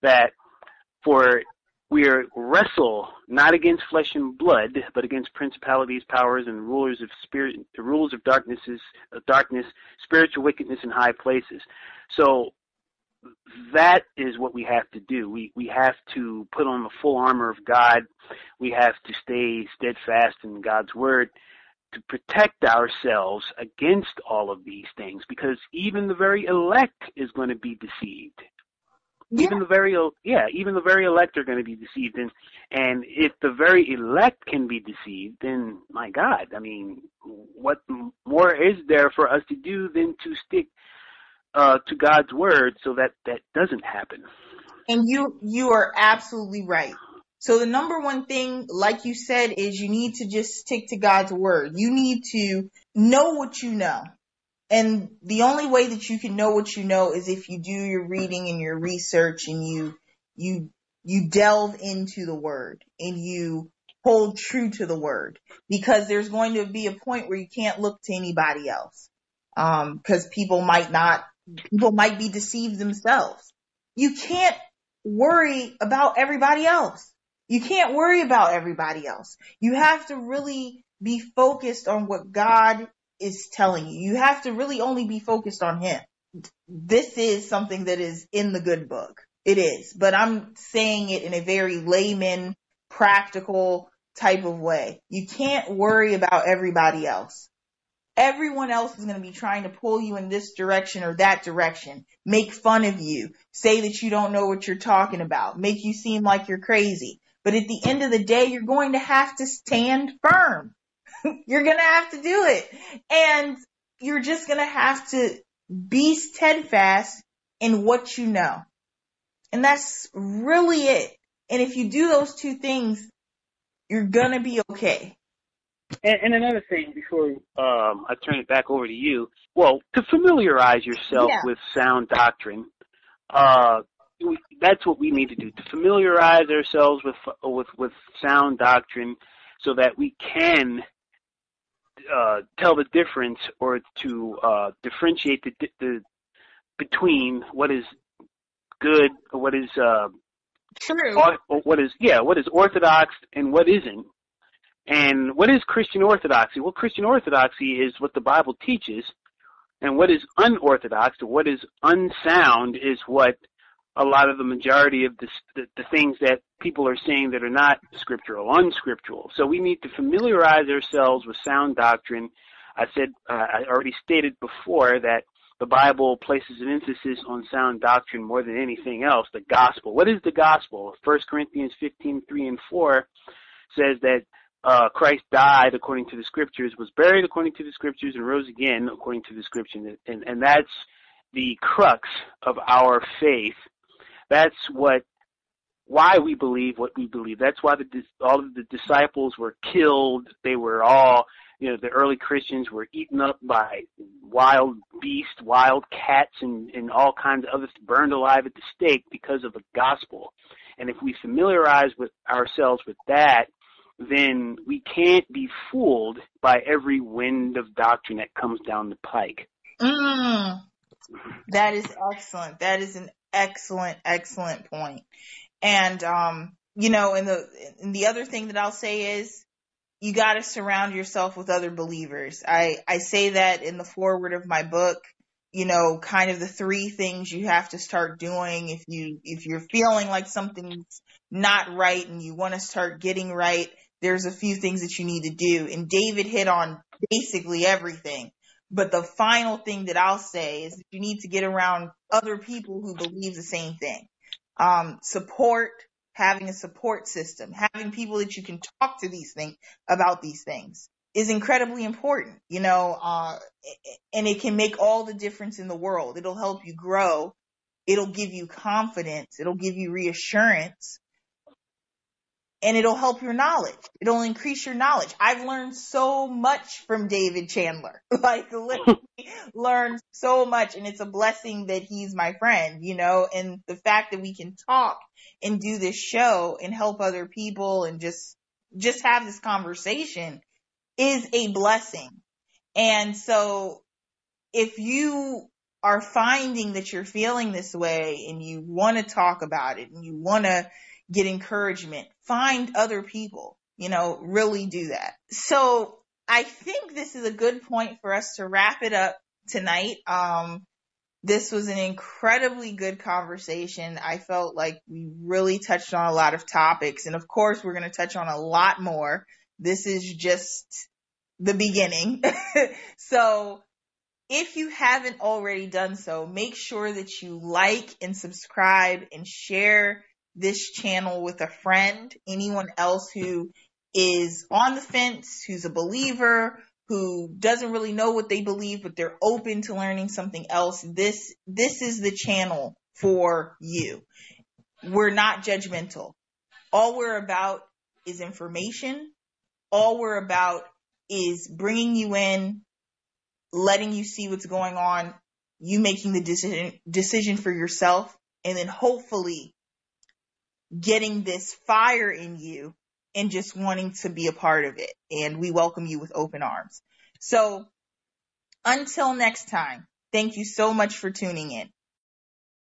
that 0.03 0.33
for 1.03 1.43
we 1.93 2.09
wrestle 2.35 3.09
not 3.29 3.53
against 3.53 3.83
flesh 3.91 4.11
and 4.15 4.37
blood, 4.39 4.71
but 4.95 5.05
against 5.05 5.35
principalities, 5.35 6.03
powers, 6.09 6.45
and 6.47 6.61
rulers 6.61 7.03
of 7.03 7.11
spirit, 7.23 7.57
the 7.77 7.83
rulers 7.83 8.15
of 8.15 8.25
darknesses, 8.25 8.81
of 9.13 9.25
darkness, 9.27 9.67
spiritual 10.03 10.43
wickedness 10.43 10.79
in 10.83 10.91
high 10.91 11.13
places. 11.13 11.61
So 12.17 12.55
that 13.75 14.05
is 14.17 14.39
what 14.39 14.55
we 14.55 14.65
have 14.65 14.91
to 14.93 15.01
do. 15.01 15.29
We 15.29 15.53
we 15.55 15.67
have 15.67 15.95
to 16.15 16.49
put 16.51 16.67
on 16.67 16.83
the 16.83 16.91
full 17.03 17.19
armor 17.19 17.51
of 17.51 17.63
God. 17.67 18.05
We 18.59 18.71
have 18.71 18.95
to 19.05 19.13
stay 19.23 19.69
steadfast 19.77 20.37
in 20.45 20.63
God's 20.63 20.95
word 20.95 21.29
to 21.93 22.01
protect 22.09 22.65
ourselves 22.65 23.45
against 23.59 24.19
all 24.29 24.51
of 24.51 24.65
these 24.65 24.87
things 24.97 25.23
because 25.29 25.59
even 25.75 26.09
the 26.09 26.15
very 26.15 26.47
elect 26.47 27.03
is 27.17 27.31
going 27.33 27.51
to 27.51 27.55
be 27.55 27.77
deceived. 27.77 28.41
Yeah. 29.35 29.47
Even 29.47 29.61
the 29.61 29.65
very 29.65 29.97
yeah, 30.25 30.47
even 30.53 30.75
the 30.75 30.83
very 30.83 31.07
elect 31.07 31.39
are 31.39 31.45
going 31.45 31.57
to 31.57 31.65
be 31.65 31.75
deceived, 31.75 32.17
and 32.17 32.31
and 32.71 33.03
if 33.09 33.33
the 33.41 33.51
very 33.51 33.91
elect 33.91 34.45
can 34.45 34.69
be 34.69 34.79
deceived, 34.81 35.37
then 35.41 35.79
my 35.91 36.11
God, 36.11 36.49
I 36.55 36.59
mean, 36.59 37.01
what 37.55 37.79
more 38.27 38.55
is 38.55 38.77
there 38.89 39.11
for 39.11 39.33
us 39.33 39.41
to 39.49 39.57
do 39.57 39.89
than 39.89 40.15
to 40.23 40.35
stick 40.47 40.67
uh, 41.55 41.79
to 41.89 41.97
God's 41.97 42.31
word 42.31 42.75
so 42.85 42.95
that 42.97 43.13
that 43.25 43.41
doesn't 43.55 43.83
happen? 43.83 44.23
And 44.87 45.09
you 45.09 45.39
you 45.43 45.71
are 45.71 45.93
absolutely 45.97 46.67
right. 46.67 46.95
So 47.39 47.59
the 47.59 47.67
number 47.67 48.01
one 48.01 48.27
thing, 48.27 48.67
like 48.69 49.07
you 49.07 49.15
said, 49.15 49.55
is 49.57 49.81
you 49.81 49.89
need 49.89 50.17
to 50.17 50.29
just 50.29 50.57
stick 50.57 50.89
to 50.89 50.99
God's 50.99 51.33
word. 51.33 51.73
You 51.75 51.91
need 51.91 52.23
to 52.33 52.71
know 52.95 53.31
what 53.31 53.63
you 53.63 53.73
know. 53.73 54.03
And 54.73 55.11
the 55.23 55.43
only 55.43 55.67
way 55.67 55.89
that 55.89 56.09
you 56.09 56.19
can 56.19 56.35
know 56.35 56.53
what 56.53 56.75
you 56.75 56.85
know 56.85 57.13
is 57.13 57.29
if 57.29 57.51
you 57.51 57.59
do 57.59 57.71
your 57.71 58.09
reading 58.09 58.49
and 58.49 58.59
your 58.59 58.79
research 58.79 59.47
and 59.47 59.63
you, 59.63 59.95
you, 60.35 60.71
you 61.05 61.29
delve 61.29 61.77
into 61.83 62.25
the 62.25 62.35
word 62.35 62.83
and 62.99 63.23
you 63.23 63.71
hold 64.03 64.39
true 64.39 64.71
to 64.71 64.87
the 64.87 64.99
word 64.99 65.39
because 65.69 66.09
there's 66.09 66.31
going 66.31 66.55
to 66.55 66.65
be 66.65 66.87
a 66.87 66.93
point 66.93 67.29
where 67.29 67.37
you 67.37 67.49
can't 67.55 67.81
look 67.81 68.01
to 68.05 68.15
anybody 68.15 68.71
else. 68.71 69.11
Um, 69.59 70.01
cause 70.07 70.27
people 70.29 70.63
might 70.63 70.91
not, 70.91 71.23
people 71.71 71.93
might 71.93 72.19
be 72.19 72.31
deceived 72.31 72.79
themselves. 72.79 73.53
You 73.95 74.15
can't 74.15 74.57
worry 75.05 75.77
about 75.83 76.15
everybody 76.17 76.65
else. 76.65 77.13
You 77.47 77.61
can't 77.61 77.93
worry 77.95 78.23
about 78.23 78.55
everybody 78.55 79.07
else. 79.07 79.37
You 79.61 79.75
have 79.75 80.07
to 80.07 80.17
really 80.17 80.83
be 81.03 81.21
focused 81.37 81.89
on 81.89 82.07
what 82.07 82.33
God 82.33 82.89
is 83.23 83.49
telling 83.53 83.87
you. 83.87 84.11
You 84.11 84.17
have 84.17 84.43
to 84.43 84.53
really 84.53 84.81
only 84.81 85.07
be 85.07 85.21
focused 85.21 85.63
on 85.63 85.81
him. 85.81 86.01
This 86.69 87.19
is 87.19 87.49
something 87.49 87.85
that 87.85 88.01
is 88.01 88.27
in 88.33 88.53
the 88.53 88.61
good 88.61 88.89
book. 88.89 89.21
It 89.45 89.59
is, 89.59 89.93
but 89.93 90.15
I'm 90.15 90.55
saying 90.57 91.11
it 91.11 91.25
in 91.25 91.35
a 91.35 91.41
very 91.41 91.79
layman, 91.79 92.55
practical 92.91 93.91
type 94.17 94.45
of 94.45 94.59
way. 94.59 95.01
You 95.09 95.27
can't 95.27 95.71
worry 95.71 96.15
about 96.15 96.47
everybody 96.47 97.07
else. 97.07 97.49
Everyone 98.17 98.71
else 98.71 98.99
is 98.99 99.05
going 99.05 99.17
to 99.17 99.23
be 99.23 99.33
trying 99.33 99.63
to 99.63 99.71
pull 99.71 100.01
you 100.01 100.17
in 100.17 100.29
this 100.29 100.53
direction 100.53 101.03
or 101.03 101.17
that 101.17 101.43
direction, 101.43 102.05
make 102.27 102.53
fun 102.53 102.85
of 102.85 103.01
you, 103.01 103.31
say 103.53 103.81
that 103.81 104.03
you 104.03 104.11
don't 104.11 104.33
know 104.33 104.47
what 104.47 104.67
you're 104.67 104.77
talking 104.77 105.23
about, 105.23 105.59
make 105.59 105.83
you 105.83 105.95
seem 105.95 106.23
like 106.23 106.49
you're 106.49 106.59
crazy. 106.59 107.21
But 107.43 107.55
at 107.55 107.67
the 107.67 107.81
end 107.85 108.03
of 108.03 108.11
the 108.11 108.23
day, 108.23 108.45
you're 108.47 108.63
going 108.63 108.93
to 108.93 108.99
have 108.99 109.35
to 109.37 109.47
stand 109.47 110.13
firm. 110.23 110.75
you're 111.47 111.63
going 111.63 111.77
to 111.77 111.83
have 111.83 112.11
to 112.11 112.23
do 112.23 112.45
it. 112.47 112.69
And 113.11 113.57
you're 114.01 114.21
just 114.21 114.47
going 114.47 114.59
to 114.59 114.67
have 114.67 115.09
to 115.11 115.37
be 115.89 116.17
steadfast 116.17 117.23
in 117.61 117.85
what 117.85 118.19
you 118.19 118.27
know. 118.27 118.63
And 119.53 119.65
that's 119.65 120.09
really 120.15 120.83
it. 120.83 121.13
And 121.51 121.61
if 121.61 121.77
you 121.77 121.91
do 121.91 122.09
those 122.09 122.35
two 122.35 122.55
things, 122.55 123.07
you're 123.89 124.05
going 124.05 124.33
to 124.33 124.41
be 124.41 124.61
okay. 124.71 125.15
And, 126.03 126.17
and, 126.23 126.35
another 126.35 126.63
thing 126.71 126.93
before 126.95 127.27
um, 127.59 128.07
I 128.09 128.15
turn 128.25 128.39
it 128.39 128.49
back 128.49 128.71
over 128.71 128.87
to 128.87 128.93
you, 128.93 129.29
well, 129.55 129.81
to 129.95 130.03
familiarize 130.09 130.87
yourself 130.87 131.29
yeah. 131.29 131.41
with 131.45 131.59
sound 131.77 132.09
doctrine, 132.09 132.65
uh, 133.29 133.81
that's 134.61 134.87
what 134.87 134.99
we 134.99 135.11
need 135.11 135.29
to 135.29 135.35
do 135.35 135.51
to 135.51 135.63
familiarize 135.71 136.49
ourselves 136.49 137.03
with 137.05 137.17
with 137.43 137.67
with 137.77 137.93
sound 138.25 138.59
doctrine, 138.59 139.17
so 139.63 139.75
that 139.75 139.99
we 139.99 140.15
can 140.35 140.83
uh, 142.13 142.41
tell 142.59 142.77
the 142.77 142.85
difference 142.93 143.39
or 143.61 143.81
to 143.97 144.39
uh, 144.43 144.71
differentiate 144.83 145.43
the, 145.45 145.69
the 145.81 146.01
between 146.79 147.45
what 147.53 147.71
is 147.71 147.85
good 148.81 149.11
or 149.33 149.41
what 149.41 149.55
is 149.55 149.69
uh, 149.77 150.09
true 150.81 151.21
or 151.49 151.61
what 151.65 151.79
is 151.79 151.91
yeah 152.01 152.21
what 152.21 152.39
is 152.39 152.47
orthodox 152.53 153.15
and 153.33 153.53
what 153.53 153.69
isn't 153.69 154.07
and 154.87 155.37
what 155.37 155.51
is 155.51 155.63
Christian 155.67 156.03
orthodoxy? 156.03 156.61
Well, 156.61 156.73
Christian 156.73 157.05
orthodoxy 157.05 157.75
is 157.75 157.95
what 158.01 158.15
the 158.15 158.21
Bible 158.21 158.55
teaches, 158.55 159.05
and 159.81 159.97
what 159.97 160.11
is 160.11 160.21
unorthodox 160.39 161.19
or 161.23 161.29
what 161.29 161.47
is 161.47 161.61
unsound 161.83 162.77
is 162.77 162.99
what 163.07 163.37
a 163.97 164.05
lot 164.05 164.31
of 164.31 164.39
the 164.39 164.45
majority 164.45 165.05
of 165.05 165.17
the, 165.19 165.29
the, 165.55 165.85
things 165.91 166.17
that 166.21 166.41
people 166.61 166.89
are 166.89 166.97
saying 166.97 167.31
that 167.33 167.45
are 167.45 167.51
not 167.51 167.79
scriptural, 167.97 168.55
unscriptural. 168.55 169.31
So 169.37 169.47
we 169.47 169.61
need 169.61 169.83
to 169.83 169.89
familiarize 169.91 170.69
ourselves 170.69 171.27
with 171.27 171.37
sound 171.45 171.77
doctrine. 171.77 172.31
I 172.77 172.87
said, 172.95 173.11
uh, 173.29 173.35
I 173.35 173.65
already 173.69 173.95
stated 174.03 174.35
before 174.41 174.99
that 175.01 175.25
the 175.61 175.67
Bible 175.67 176.17
places 176.17 176.61
an 176.61 176.71
emphasis 176.71 177.23
on 177.29 177.47
sound 177.51 177.83
doctrine 177.83 178.23
more 178.25 178.43
than 178.43 178.61
anything 178.61 179.05
else. 179.05 179.29
The 179.33 179.41
gospel. 179.41 179.95
What 179.95 180.09
is 180.09 180.21
the 180.25 180.33
gospel? 180.33 180.95
1 181.05 181.19
Corinthians 181.29 181.73
15, 181.79 182.23
3 182.29 182.49
and 182.49 182.59
4 182.71 183.07
says 183.77 183.99
that 184.01 184.23
uh, 184.65 184.89
Christ 184.89 185.23
died 185.31 185.75
according 185.75 186.09
to 186.11 186.17
the 186.17 186.25
scriptures, 186.25 186.73
was 186.79 186.91
buried 186.97 187.25
according 187.25 187.53
to 187.55 187.65
the 187.65 187.73
scriptures, 187.73 188.15
and 188.15 188.27
rose 188.27 188.49
again 188.49 188.89
according 188.93 189.23
to 189.29 189.35
the 189.35 189.43
scriptures. 189.43 189.99
And, 190.07 190.23
and 190.25 190.43
that's 190.43 190.71
the 191.33 191.59
crux 191.61 192.09
of 192.43 192.57
our 192.67 193.03
faith 193.21 193.55
that's 194.33 194.57
what 194.73 195.03
why 195.87 196.19
we 196.19 196.35
believe 196.35 196.79
what 196.79 196.93
we 196.97 197.07
believe. 197.07 197.39
That's 197.39 197.63
why 197.63 197.75
the, 197.77 198.03
all 198.21 198.39
of 198.39 198.55
the 198.55 198.65
disciples 198.71 199.37
were 199.37 199.57
killed. 199.73 200.27
They 200.43 200.57
were 200.57 200.83
all, 200.83 201.27
you 201.59 201.69
know, 201.69 201.77
the 201.81 201.89
early 201.89 202.17
Christians 202.17 202.71
were 202.71 202.89
eaten 202.93 203.21
up 203.21 203.39
by 203.43 203.83
wild 204.23 204.77
beasts, 205.03 205.43
wild 205.43 205.85
cats, 205.91 206.33
and, 206.41 206.71
and 206.71 206.91
all 206.91 207.13
kinds 207.13 207.45
of 207.45 207.55
others, 207.55 207.69
burned 207.85 208.13
alive 208.15 208.47
at 208.47 208.55
the 208.55 208.63
stake 208.75 209.05
because 209.11 209.45
of 209.45 209.53
the 209.53 209.63
gospel. 209.75 210.33
And 210.79 210.89
if 210.89 210.97
we 211.03 211.15
familiarize 211.21 211.91
with 211.99 212.11
ourselves 212.31 212.83
with 212.87 212.97
that, 213.09 213.47
then 213.99 214.57
we 214.67 214.81
can't 214.81 215.31
be 215.31 215.49
fooled 215.71 216.19
by 216.41 216.61
every 216.67 217.01
wind 217.01 217.59
of 217.59 217.75
doctrine 217.75 218.19
that 218.19 218.33
comes 218.35 218.61
down 218.67 218.89
the 218.89 218.97
pike. 219.03 219.49
Mm, 219.81 220.61
that 221.49 221.75
is 221.75 221.87
excellent. 222.13 222.61
That 222.61 222.81
is 222.81 222.97
an 222.97 223.11
excellent, 223.33 223.99
excellent 224.05 224.69
point. 224.71 225.03
And, 225.61 226.03
um, 226.05 226.53
you 226.75 226.91
know, 226.91 227.15
and 227.15 227.27
the, 227.29 227.47
and 227.81 227.95
the 227.95 228.07
other 228.07 228.25
thing 228.25 228.49
that 228.49 228.57
I'll 228.57 228.73
say 228.73 229.19
is 229.21 229.45
you 230.01 230.13
got 230.13 230.35
to 230.35 230.43
surround 230.43 230.95
yourself 230.95 231.37
with 231.37 231.51
other 231.51 231.71
believers. 231.71 232.43
I, 232.47 232.79
I 232.89 232.99
say 232.99 233.31
that 233.31 233.63
in 233.63 233.79
the 233.79 233.85
foreword 233.85 234.33
of 234.33 234.47
my 234.47 234.63
book, 234.63 234.99
you 235.53 235.67
know, 235.67 235.99
kind 235.99 236.31
of 236.31 236.41
the 236.41 236.49
three 236.49 236.89
things 236.89 237.31
you 237.31 237.47
have 237.47 237.69
to 237.69 237.79
start 237.79 238.19
doing 238.19 238.71
if 238.71 238.83
you, 238.89 239.21
if 239.23 239.47
you're 239.47 239.67
feeling 239.71 240.09
like 240.09 240.27
something's 240.27 241.03
not 241.31 241.75
right 241.75 242.09
and 242.09 242.23
you 242.23 242.35
want 242.35 242.55
to 242.55 242.61
start 242.61 243.01
getting 243.01 243.33
right, 243.33 243.69
there's 244.01 244.25
a 244.25 244.33
few 244.33 244.57
things 244.57 244.81
that 244.81 244.99
you 244.99 245.05
need 245.05 245.23
to 245.23 245.35
do. 245.35 245.69
And 245.71 245.89
David 245.89 246.27
hit 246.27 246.49
on 246.49 246.81
basically 247.11 247.65
everything. 247.65 248.33
But 248.73 248.91
the 248.91 249.03
final 249.03 249.59
thing 249.59 249.87
that 249.87 249.99
I'll 249.99 250.19
say 250.19 250.65
is 250.65 250.83
you 250.91 251.01
need 251.01 251.21
to 251.21 251.29
get 251.29 251.45
around 251.45 251.91
other 252.11 252.39
people 252.39 252.81
who 252.81 252.97
believe 252.97 253.35
the 253.35 253.43
same 253.43 253.75
thing. 253.75 254.07
Um, 254.59 254.99
support, 255.03 255.71
having 256.15 256.49
a 256.49 256.55
support 256.55 257.07
system, 257.07 257.53
having 257.53 257.93
people 257.93 258.19
that 258.19 258.37
you 258.37 258.43
can 258.43 258.61
talk 258.81 259.01
to 259.01 259.09
these 259.09 259.35
things 259.35 259.57
about 259.89 260.23
these 260.23 260.43
things 260.45 260.89
is 261.15 261.29
incredibly 261.29 261.85
important, 261.85 262.39
you 262.49 262.61
know, 262.61 262.97
uh, 263.03 263.39
and 264.15 264.27
it 264.27 264.41
can 264.41 264.57
make 264.57 264.81
all 264.81 265.05
the 265.05 265.15
difference 265.15 265.59
in 265.59 265.69
the 265.69 265.77
world. 265.77 266.17
It'll 266.17 266.35
help 266.35 266.65
you 266.65 266.75
grow. 266.75 267.35
It'll 267.87 268.13
give 268.13 268.33
you 268.33 268.47
confidence. 268.47 269.39
It'll 269.39 269.55
give 269.55 269.77
you 269.77 269.93
reassurance 269.93 270.99
and 272.63 272.77
it'll 272.77 272.95
help 272.95 273.23
your 273.23 273.33
knowledge. 273.33 273.75
It'll 274.01 274.23
increase 274.23 274.65
your 274.65 274.75
knowledge. 274.75 275.13
I've 275.19 275.45
learned 275.45 275.75
so 275.75 276.29
much 276.29 276.85
from 276.87 277.09
David 277.09 277.49
Chandler. 277.49 278.03
Like 278.23 278.53
literally 278.53 279.01
learned 279.55 280.01
so 280.13 280.47
much 280.47 280.77
and 280.77 280.87
it's 280.87 281.01
a 281.01 281.07
blessing 281.07 281.67
that 281.67 281.83
he's 281.83 282.15
my 282.15 282.35
friend, 282.39 282.85
you 282.85 282.95
know, 282.95 283.27
and 283.35 283.61
the 283.67 283.75
fact 283.75 284.13
that 284.13 284.21
we 284.21 284.35
can 284.35 284.55
talk 284.69 284.99
and 285.43 285.61
do 285.61 285.79
this 285.79 285.97
show 285.97 286.57
and 286.63 286.73
help 286.73 287.01
other 287.01 287.27
people 287.27 287.85
and 287.85 288.01
just 288.01 288.37
just 288.77 289.03
have 289.03 289.27
this 289.27 289.41
conversation 289.41 290.41
is 290.97 291.27
a 291.33 291.49
blessing. 291.49 292.11
And 292.77 293.17
so 293.17 293.83
if 294.53 294.79
you 294.79 295.49
are 295.83 296.01
finding 296.01 296.75
that 296.75 296.93
you're 296.93 297.05
feeling 297.05 297.51
this 297.51 297.75
way 297.75 298.27
and 298.29 298.43
you 298.43 298.63
want 298.65 298.97
to 298.97 299.03
talk 299.03 299.43
about 299.43 299.79
it 299.79 299.91
and 299.91 300.05
you 300.05 300.17
want 300.17 300.45
to 300.45 300.71
get 301.11 301.27
encouragement, 301.27 302.09
find 302.27 302.75
other 302.77 303.03
people, 303.03 303.57
you 303.77 303.89
know, 303.89 304.19
really 304.23 304.67
do 304.67 304.89
that. 304.89 305.15
So 305.31 305.99
I 306.29 306.43
think 306.43 306.95
this 306.95 307.15
is 307.15 307.27
a 307.27 307.33
good 307.33 307.63
point 307.63 307.99
for 308.01 308.15
us 308.15 308.35
to 308.37 308.47
wrap 308.47 308.83
it 308.83 308.93
up 308.93 309.17
tonight. 309.49 309.97
Um, 310.07 310.65
this 311.25 311.53
was 311.53 311.69
an 311.69 311.79
incredibly 311.79 312.73
good 312.73 312.99
conversation. 312.99 313.99
I 314.03 314.19
felt 314.19 314.57
like 314.57 314.81
we 314.89 315.11
really 315.23 315.59
touched 315.59 315.95
on 315.95 316.07
a 316.07 316.13
lot 316.13 316.35
of 316.35 316.51
topics. 316.51 317.07
And 317.07 317.15
of 317.15 317.29
course, 317.29 317.63
we're 317.63 317.75
going 317.75 317.89
to 317.89 317.97
touch 317.97 318.17
on 318.17 318.29
a 318.29 318.39
lot 318.39 318.81
more. 318.81 319.25
This 319.59 319.87
is 319.87 320.15
just 320.15 320.89
the 321.39 321.55
beginning. 321.55 322.23
so 322.97 323.63
if 324.29 324.57
you 324.57 324.71
haven't 324.71 325.21
already 325.21 325.67
done 325.67 325.95
so, 325.95 326.27
make 326.27 326.57
sure 326.57 326.91
that 326.91 327.21
you 327.21 327.39
like 327.41 327.95
and 328.01 328.17
subscribe 328.17 329.03
and 329.13 329.27
share 329.27 330.05
this 330.35 330.71
channel 330.71 331.23
with 331.23 331.41
a 331.41 331.49
friend, 331.63 332.13
anyone 332.27 332.69
else 332.77 333.11
who 333.15 333.51
is 333.95 334.47
on 334.51 334.75
the 334.75 334.81
fence, 334.81 335.45
who's 335.47 335.65
a 335.65 335.71
believer, 335.71 336.59
who 336.89 337.29
doesn't 337.39 337.73
really 337.73 337.93
know 337.93 338.13
what 338.13 338.29
they 338.29 338.43
believe, 338.43 338.83
but 338.83 338.97
they're 338.97 339.17
open 339.23 339.63
to 339.63 339.75
learning 339.75 340.09
something 340.09 340.47
else. 340.51 340.85
This, 340.87 341.35
this 341.47 341.83
is 341.83 342.01
the 342.01 342.11
channel 342.11 342.75
for 342.95 343.57
you. 343.61 344.03
We're 344.85 345.11
not 345.11 345.45
judgmental. 345.45 346.13
All 346.73 346.97
we're 346.97 347.17
about 347.17 347.61
is 348.07 348.21
information. 348.21 349.13
All 349.71 349.99
we're 349.99 350.19
about 350.19 350.65
is 351.09 351.49
bringing 351.49 351.95
you 351.95 352.15
in, 352.17 352.63
letting 353.53 353.93
you 353.93 354.05
see 354.05 354.29
what's 354.29 354.47
going 354.47 354.75
on, 354.75 355.15
you 355.61 355.79
making 355.79 356.13
the 356.13 356.23
decision 356.23 356.73
decision 356.91 357.37
for 357.37 357.53
yourself, 357.53 358.15
and 358.45 358.57
then 358.57 358.67
hopefully 358.67 359.55
getting 360.79 361.23
this 361.23 361.55
fire 361.67 362.11
in 362.11 362.37
you 362.37 362.75
and 363.15 363.31
just 363.31 363.57
wanting 363.57 363.93
to 364.03 364.09
be 364.09 364.27
a 364.27 364.33
part 364.33 364.65
of 364.65 364.79
it. 364.79 364.93
And 365.11 365.39
we 365.39 365.51
welcome 365.51 365.87
you 365.87 365.99
with 365.99 366.13
open 366.15 366.43
arms. 366.43 366.83
So 367.21 367.67
until 368.65 369.15
next 369.15 369.49
time, 369.49 369.87
thank 370.13 370.37
you 370.37 370.45
so 370.45 370.73
much 370.73 370.97
for 370.97 371.11
tuning 371.11 371.53
in. 371.53 371.69